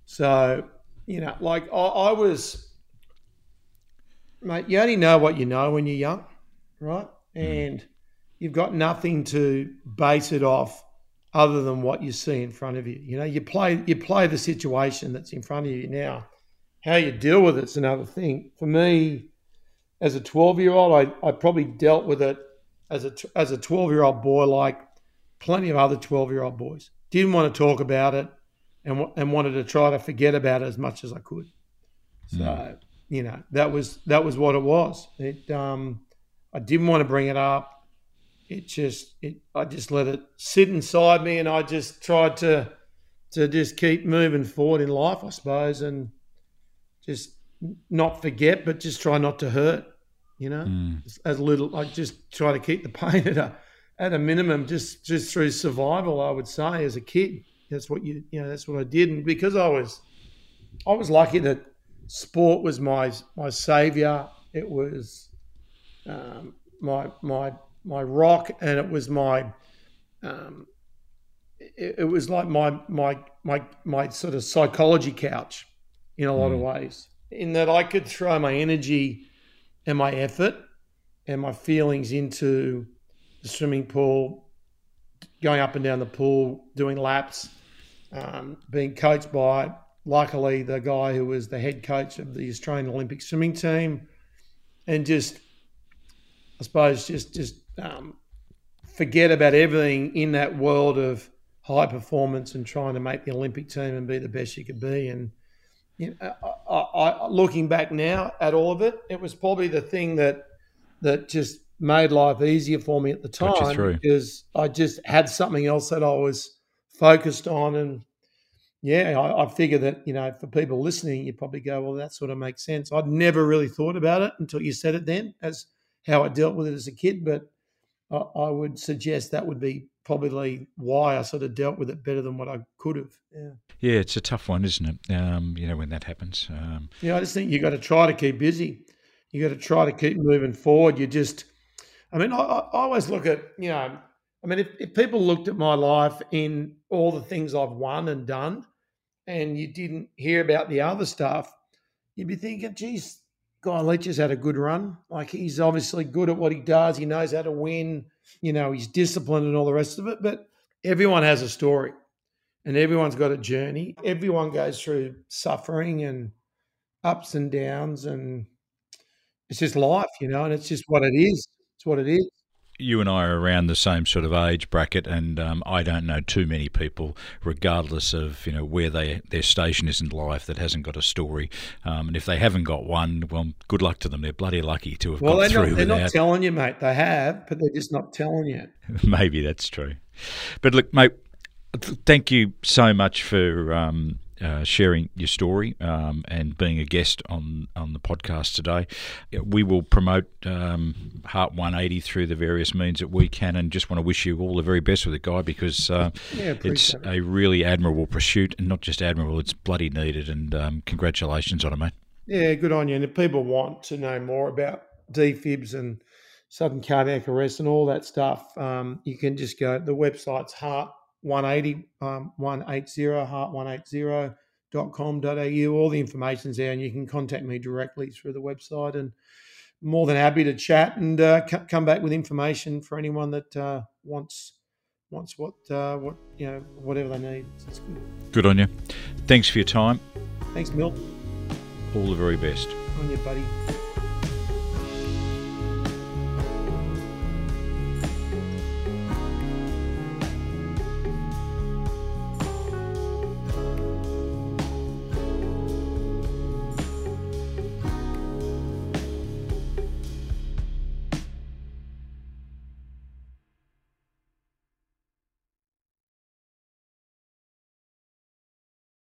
So, 0.06 0.64
you 1.06 1.20
know, 1.20 1.36
like 1.40 1.72
I, 1.72 1.76
I 1.76 2.12
was, 2.12 2.68
mate, 4.42 4.68
you 4.68 4.78
only 4.80 4.96
know 4.96 5.18
what 5.18 5.36
you 5.36 5.46
know 5.46 5.70
when 5.72 5.86
you're 5.86 5.96
young, 5.96 6.24
right? 6.80 7.08
Mm. 7.36 7.66
And 7.68 7.86
you've 8.38 8.52
got 8.52 8.74
nothing 8.74 9.24
to 9.24 9.72
base 9.96 10.32
it 10.32 10.42
off 10.42 10.84
other 11.34 11.62
than 11.62 11.82
what 11.82 12.02
you 12.02 12.12
see 12.12 12.42
in 12.42 12.50
front 12.50 12.76
of 12.76 12.86
you. 12.86 12.98
You 13.02 13.18
know, 13.18 13.24
you 13.24 13.40
play 13.40 13.82
you 13.86 13.96
play 13.96 14.26
the 14.26 14.38
situation 14.38 15.12
that's 15.12 15.32
in 15.32 15.42
front 15.42 15.66
of 15.66 15.72
you 15.72 15.86
now. 15.88 16.26
How 16.82 16.96
you 16.96 17.12
deal 17.12 17.42
with 17.42 17.58
it's 17.58 17.76
another 17.76 18.04
thing. 18.04 18.52
For 18.58 18.66
me, 18.66 19.26
as 20.00 20.14
a 20.14 20.20
12 20.20 20.60
year 20.60 20.72
old, 20.72 20.94
I, 20.94 21.26
I 21.26 21.32
probably 21.32 21.64
dealt 21.64 22.06
with 22.06 22.22
it 22.22 22.38
as 22.90 23.04
a 23.04 23.12
as 23.34 23.50
a 23.50 23.58
12 23.58 23.90
year 23.90 24.02
old 24.02 24.22
boy 24.22 24.46
like 24.46 24.80
plenty 25.38 25.70
of 25.70 25.76
other 25.76 25.96
12 25.96 26.30
year 26.30 26.42
old 26.42 26.56
boys. 26.56 26.90
Didn't 27.10 27.32
want 27.32 27.52
to 27.52 27.58
talk 27.58 27.80
about 27.80 28.14
it 28.14 28.28
and, 28.84 29.06
and 29.16 29.32
wanted 29.32 29.52
to 29.52 29.64
try 29.64 29.90
to 29.90 29.98
forget 29.98 30.34
about 30.34 30.62
it 30.62 30.66
as 30.66 30.78
much 30.78 31.04
as 31.04 31.12
I 31.12 31.18
could. 31.18 31.46
So, 32.26 32.76
you 33.08 33.22
know, 33.22 33.42
that 33.52 33.70
was, 33.70 33.98
that 34.06 34.24
was 34.24 34.36
what 34.36 34.54
it 34.54 34.62
was. 34.62 35.06
It, 35.18 35.50
um, 35.50 36.00
I 36.52 36.58
didn't 36.58 36.86
want 36.86 37.02
to 37.02 37.04
bring 37.04 37.28
it 37.28 37.36
up. 37.36 37.86
It 38.48 38.66
just, 38.66 39.14
it, 39.22 39.36
I 39.54 39.64
just 39.64 39.90
let 39.90 40.06
it 40.06 40.20
sit 40.36 40.68
inside 40.68 41.22
me 41.22 41.38
and 41.38 41.48
I 41.48 41.62
just 41.62 42.02
tried 42.02 42.36
to, 42.38 42.72
to 43.32 43.48
just 43.48 43.76
keep 43.76 44.04
moving 44.04 44.44
forward 44.44 44.80
in 44.80 44.88
life, 44.88 45.24
I 45.24 45.30
suppose, 45.30 45.82
and 45.82 46.10
just 47.04 47.32
not 47.90 48.22
forget, 48.22 48.64
but 48.64 48.80
just 48.80 49.00
try 49.00 49.18
not 49.18 49.38
to 49.40 49.50
hurt, 49.50 49.84
you 50.38 50.50
know, 50.50 50.64
mm. 50.64 51.18
as 51.24 51.40
little, 51.40 51.74
I 51.76 51.84
just 51.84 52.30
try 52.30 52.52
to 52.52 52.58
keep 52.58 52.82
the 52.82 52.88
pain 52.88 53.26
at 53.28 53.36
a, 53.36 53.56
at 53.98 54.12
a 54.12 54.18
minimum, 54.18 54.66
just 54.66 55.04
just 55.04 55.32
through 55.32 55.50
survival, 55.50 56.20
I 56.20 56.30
would 56.30 56.48
say 56.48 56.84
as 56.84 56.96
a 56.96 57.00
kid. 57.00 57.44
That's 57.70 57.90
what 57.90 58.04
you 58.04 58.22
you 58.30 58.42
know. 58.42 58.48
That's 58.48 58.68
what 58.68 58.78
I 58.78 58.84
did, 58.84 59.08
and 59.08 59.24
because 59.24 59.56
I 59.56 59.68
was, 59.68 60.00
I 60.86 60.92
was 60.92 61.10
lucky 61.10 61.38
that 61.40 61.60
sport 62.06 62.62
was 62.62 62.78
my 62.80 63.12
my 63.36 63.50
savior. 63.50 64.28
It 64.52 64.68
was 64.68 65.30
um, 66.06 66.54
my 66.80 67.08
my 67.22 67.52
my 67.84 68.02
rock, 68.02 68.50
and 68.60 68.78
it 68.78 68.88
was 68.88 69.08
my 69.08 69.46
um, 70.22 70.66
it, 71.58 71.96
it, 71.98 72.04
was 72.04 72.28
like 72.28 72.48
my 72.48 72.78
my 72.88 73.18
my 73.44 73.62
my 73.84 74.08
sort 74.08 74.34
of 74.34 74.44
psychology 74.44 75.12
couch 75.12 75.66
in 76.18 76.28
a 76.28 76.34
lot 76.34 76.50
mm. 76.50 76.54
of 76.54 76.60
ways. 76.60 77.08
In 77.30 77.52
that 77.54 77.68
I 77.68 77.82
could 77.82 78.06
throw 78.06 78.38
my 78.38 78.54
energy 78.54 79.26
and 79.86 79.98
my 79.98 80.12
effort 80.12 80.54
and 81.26 81.40
my 81.40 81.52
feelings 81.52 82.12
into 82.12 82.86
the 83.46 83.52
swimming 83.56 83.86
pool, 83.86 84.48
going 85.40 85.60
up 85.60 85.76
and 85.76 85.84
down 85.84 86.00
the 86.00 86.06
pool, 86.06 86.64
doing 86.74 86.96
laps, 86.96 87.48
um, 88.12 88.56
being 88.70 88.94
coached 88.94 89.32
by, 89.32 89.72
luckily, 90.04 90.62
the 90.62 90.80
guy 90.80 91.14
who 91.14 91.24
was 91.24 91.46
the 91.48 91.58
head 91.58 91.82
coach 91.82 92.18
of 92.18 92.34
the 92.34 92.48
Australian 92.48 92.88
Olympic 92.88 93.22
swimming 93.22 93.52
team, 93.52 94.08
and 94.88 95.06
just, 95.06 95.38
I 96.60 96.64
suppose, 96.64 97.06
just 97.06 97.34
just 97.34 97.56
um, 97.80 98.16
forget 98.94 99.30
about 99.30 99.54
everything 99.54 100.16
in 100.16 100.32
that 100.32 100.56
world 100.56 100.98
of 100.98 101.28
high 101.62 101.86
performance 101.86 102.54
and 102.54 102.66
trying 102.66 102.94
to 102.94 103.00
make 103.00 103.24
the 103.24 103.32
Olympic 103.32 103.68
team 103.68 103.96
and 103.96 104.06
be 104.06 104.18
the 104.18 104.28
best 104.28 104.56
you 104.56 104.64
could 104.64 104.80
be. 104.80 105.08
And 105.08 105.30
you 105.98 106.16
know, 106.20 106.34
I, 106.68 106.78
I, 106.78 107.28
looking 107.28 107.68
back 107.68 107.92
now 107.92 108.32
at 108.40 108.54
all 108.54 108.72
of 108.72 108.82
it, 108.82 108.98
it 109.08 109.20
was 109.20 109.34
probably 109.34 109.68
the 109.68 109.80
thing 109.80 110.16
that 110.16 110.46
that 111.02 111.28
just 111.28 111.60
made 111.78 112.12
life 112.12 112.40
easier 112.42 112.78
for 112.78 113.00
me 113.00 113.10
at 113.10 113.22
the 113.22 113.28
time 113.28 113.98
because 114.00 114.44
I 114.54 114.68
just 114.68 115.00
had 115.04 115.28
something 115.28 115.66
else 115.66 115.90
that 115.90 116.02
I 116.02 116.14
was 116.14 116.58
focused 116.98 117.46
on. 117.46 117.74
And 117.76 118.00
yeah, 118.82 119.18
I, 119.18 119.44
I 119.44 119.48
figure 119.48 119.78
that, 119.78 120.06
you 120.06 120.14
know, 120.14 120.32
for 120.40 120.46
people 120.46 120.80
listening, 120.80 121.24
you 121.24 121.32
probably 121.32 121.60
go, 121.60 121.82
well, 121.82 121.94
that 121.94 122.14
sort 122.14 122.30
of 122.30 122.38
makes 122.38 122.64
sense. 122.64 122.92
I'd 122.92 123.06
never 123.06 123.46
really 123.46 123.68
thought 123.68 123.96
about 123.96 124.22
it 124.22 124.32
until 124.38 124.62
you 124.62 124.72
said 124.72 124.94
it 124.94 125.06
then 125.06 125.34
as 125.42 125.66
how 126.06 126.24
I 126.24 126.28
dealt 126.28 126.54
with 126.54 126.68
it 126.68 126.74
as 126.74 126.86
a 126.86 126.92
kid. 126.92 127.24
But 127.24 127.42
I, 128.10 128.16
I 128.16 128.50
would 128.50 128.78
suggest 128.78 129.32
that 129.32 129.46
would 129.46 129.60
be 129.60 129.88
probably 130.04 130.68
why 130.76 131.18
I 131.18 131.22
sort 131.22 131.42
of 131.42 131.54
dealt 131.54 131.78
with 131.78 131.90
it 131.90 132.04
better 132.04 132.22
than 132.22 132.38
what 132.38 132.48
I 132.48 132.58
could 132.78 132.96
have. 132.96 133.12
Yeah. 133.34 133.50
Yeah, 133.80 134.00
it's 134.00 134.16
a 134.16 134.20
tough 134.22 134.48
one, 134.48 134.64
isn't 134.64 134.86
it? 134.86 135.12
Um, 135.12 135.54
you 135.58 135.66
know, 135.66 135.76
when 135.76 135.90
that 135.90 136.04
happens. 136.04 136.48
Um, 136.48 136.88
yeah, 137.02 137.16
I 137.16 137.20
just 137.20 137.34
think 137.34 137.50
you 137.50 137.58
got 137.58 137.70
to 137.70 137.78
try 137.78 138.06
to 138.06 138.14
keep 138.14 138.38
busy. 138.38 138.86
You 139.32 139.46
got 139.46 139.54
to 139.54 139.60
try 139.60 139.84
to 139.84 139.92
keep 139.92 140.16
moving 140.16 140.54
forward. 140.54 140.98
You 140.98 141.06
just, 141.06 141.44
I 142.12 142.18
mean, 142.18 142.32
I, 142.32 142.36
I 142.36 142.68
always 142.72 143.08
look 143.08 143.26
at, 143.26 143.42
you 143.58 143.68
know, 143.68 143.98
I 144.44 144.46
mean, 144.46 144.60
if, 144.60 144.68
if 144.78 144.94
people 144.94 145.20
looked 145.20 145.48
at 145.48 145.56
my 145.56 145.74
life 145.74 146.20
in 146.30 146.76
all 146.88 147.10
the 147.12 147.22
things 147.22 147.54
I've 147.54 147.72
won 147.72 148.08
and 148.08 148.26
done, 148.26 148.64
and 149.26 149.58
you 149.58 149.66
didn't 149.66 150.08
hear 150.16 150.40
about 150.40 150.68
the 150.68 150.80
other 150.82 151.04
stuff, 151.04 151.52
you'd 152.14 152.28
be 152.28 152.36
thinking, 152.36 152.74
geez, 152.74 153.20
Guy 153.62 153.80
Leech 153.80 154.04
has 154.04 154.18
had 154.18 154.30
a 154.30 154.36
good 154.36 154.56
run. 154.56 154.96
Like 155.10 155.30
he's 155.30 155.58
obviously 155.58 156.04
good 156.04 156.30
at 156.30 156.36
what 156.36 156.52
he 156.52 156.60
does. 156.60 156.96
He 156.96 157.06
knows 157.06 157.32
how 157.32 157.42
to 157.42 157.50
win. 157.50 158.04
You 158.40 158.52
know, 158.52 158.70
he's 158.70 158.86
disciplined 158.86 159.46
and 159.46 159.56
all 159.56 159.64
the 159.64 159.72
rest 159.72 159.98
of 159.98 160.06
it. 160.06 160.22
But 160.22 160.48
everyone 160.84 161.24
has 161.24 161.42
a 161.42 161.48
story 161.48 161.92
and 162.64 162.76
everyone's 162.76 163.16
got 163.16 163.32
a 163.32 163.36
journey. 163.36 163.96
Everyone 164.04 164.52
goes 164.52 164.80
through 164.80 165.16
suffering 165.28 166.04
and 166.04 166.30
ups 167.02 167.34
and 167.34 167.50
downs 167.50 168.04
and 168.04 168.46
it's 169.48 169.58
just 169.58 169.76
life, 169.76 170.06
you 170.20 170.28
know, 170.28 170.44
and 170.44 170.52
it's 170.52 170.68
just 170.68 170.84
what 170.86 171.02
it 171.02 171.14
is. 171.14 171.48
What 171.86 171.98
it 171.98 172.08
is 172.08 172.28
you 172.78 173.00
and 173.00 173.08
I 173.08 173.24
are 173.24 173.40
around 173.40 173.66
the 173.66 173.76
same 173.76 174.06
sort 174.06 174.24
of 174.24 174.32
age 174.32 174.68
bracket, 174.70 175.06
and 175.06 175.40
um, 175.40 175.62
I 175.64 175.82
don't 175.82 176.06
know 176.06 176.20
too 176.20 176.46
many 176.46 176.68
people, 176.68 177.16
regardless 177.42 178.12
of 178.12 178.46
you 178.46 178.52
know 178.52 178.64
where 178.64 178.90
they 178.90 179.22
their 179.30 179.42
station 179.42 179.88
is 179.88 180.00
in 180.00 180.08
life, 180.08 180.46
that 180.46 180.58
hasn't 180.58 180.84
got 180.84 180.96
a 180.96 181.02
story. 181.02 181.50
Um, 181.84 182.08
and 182.08 182.16
if 182.16 182.26
they 182.26 182.36
haven't 182.38 182.64
got 182.64 182.84
one, 182.84 183.24
well, 183.30 183.52
good 183.68 183.82
luck 183.82 183.98
to 184.00 184.08
them. 184.08 184.22
They're 184.22 184.32
bloody 184.32 184.62
lucky 184.62 184.96
to 184.96 185.12
have 185.12 185.20
well, 185.20 185.34
got 185.34 185.40
they're 185.40 185.48
through. 185.48 185.70
Not, 185.70 185.76
they're 185.76 185.86
without... 185.86 186.00
not 186.00 186.10
telling 186.12 186.42
you, 186.42 186.52
mate. 186.52 186.80
They 186.80 186.94
have, 186.94 187.46
but 187.48 187.58
they're 187.58 187.74
just 187.74 187.92
not 187.92 188.12
telling 188.12 188.46
you. 188.46 188.68
Maybe 189.02 189.42
that's 189.42 189.68
true. 189.68 189.94
But 190.60 190.74
look, 190.74 190.92
mate, 190.92 191.12
thank 191.80 192.30
you 192.30 192.52
so 192.62 192.92
much 192.92 193.22
for. 193.22 193.72
Um, 193.72 194.18
uh, 194.40 194.64
sharing 194.64 195.08
your 195.14 195.26
story 195.26 195.76
um, 195.80 196.24
and 196.28 196.56
being 196.56 196.78
a 196.78 196.84
guest 196.84 197.22
on, 197.28 197.68
on 197.74 197.92
the 197.92 197.98
podcast 197.98 198.54
today. 198.54 198.86
We 199.42 199.62
will 199.62 199.82
promote 199.82 200.26
um, 200.44 201.22
Heart 201.24 201.54
180 201.54 202.00
through 202.00 202.26
the 202.26 202.34
various 202.34 202.74
means 202.74 203.00
that 203.00 203.08
we 203.08 203.28
can, 203.28 203.56
and 203.56 203.70
just 203.70 203.90
want 203.90 203.98
to 203.98 204.02
wish 204.02 204.26
you 204.26 204.38
all 204.40 204.56
the 204.56 204.62
very 204.62 204.80
best 204.80 205.06
with 205.06 205.14
it, 205.14 205.22
Guy, 205.22 205.42
because 205.42 205.90
uh, 205.90 206.10
yeah, 206.34 206.54
it's 206.64 206.94
it. 206.94 207.00
a 207.04 207.20
really 207.20 207.64
admirable 207.64 208.06
pursuit, 208.06 208.54
and 208.58 208.68
not 208.68 208.80
just 208.80 209.02
admirable, 209.02 209.38
it's 209.38 209.52
bloody 209.52 209.90
needed. 209.90 210.28
And 210.28 210.54
um, 210.54 210.82
congratulations 210.86 211.64
on 211.64 211.72
it, 211.72 211.76
mate. 211.76 211.92
Yeah, 212.26 212.54
good 212.54 212.72
on 212.72 212.88
you. 212.88 212.96
And 212.96 213.04
if 213.04 213.14
people 213.14 213.44
want 213.44 213.84
to 213.84 213.96
know 213.96 214.18
more 214.18 214.48
about 214.48 214.82
defibs 215.12 215.74
and 215.74 216.00
sudden 216.48 216.80
cardiac 216.80 217.28
arrest 217.28 217.60
and 217.60 217.68
all 217.68 217.86
that 217.86 218.04
stuff, 218.04 218.56
um, 218.58 219.00
you 219.04 219.16
can 219.16 219.36
just 219.36 219.58
go. 219.58 219.78
The 219.78 219.94
website's 219.94 220.52
Heart 220.52 220.90
180, 221.22 221.88
um, 222.00 222.32
180, 222.36 223.02
heart180.com.au. 223.02 225.72
All 225.72 225.88
the 225.88 226.00
information's 226.00 226.56
there, 226.56 226.72
and 226.72 226.80
you 226.80 226.90
can 226.90 227.06
contact 227.06 227.44
me 227.44 227.58
directly 227.58 228.10
through 228.10 228.32
the 228.32 228.40
website. 228.40 228.94
And 228.94 229.12
more 229.82 230.06
than 230.06 230.16
happy 230.16 230.44
to 230.44 230.54
chat 230.54 230.96
and 230.96 231.20
uh, 231.20 231.46
c- 231.46 231.58
come 231.68 231.84
back 231.84 232.02
with 232.02 232.12
information 232.12 232.80
for 232.80 232.98
anyone 232.98 233.30
that 233.30 233.56
uh, 233.56 233.82
wants 234.04 234.54
wants 235.10 235.38
what 235.38 235.54
uh, 235.70 235.96
what 235.96 236.16
you 236.38 236.46
know 236.46 236.60
whatever 236.76 237.10
they 237.10 237.18
need. 237.18 237.46
So 237.58 237.82
good. 237.82 238.32
good 238.32 238.46
on 238.46 238.58
you. 238.58 238.66
Thanks 239.26 239.48
for 239.48 239.58
your 239.58 239.66
time. 239.66 240.00
Thanks, 240.54 240.70
Milt. 240.70 240.94
All 241.94 242.06
the 242.06 242.14
very 242.14 242.36
best. 242.36 242.68
On 243.00 243.10
you, 243.10 243.16
buddy. 243.18 243.42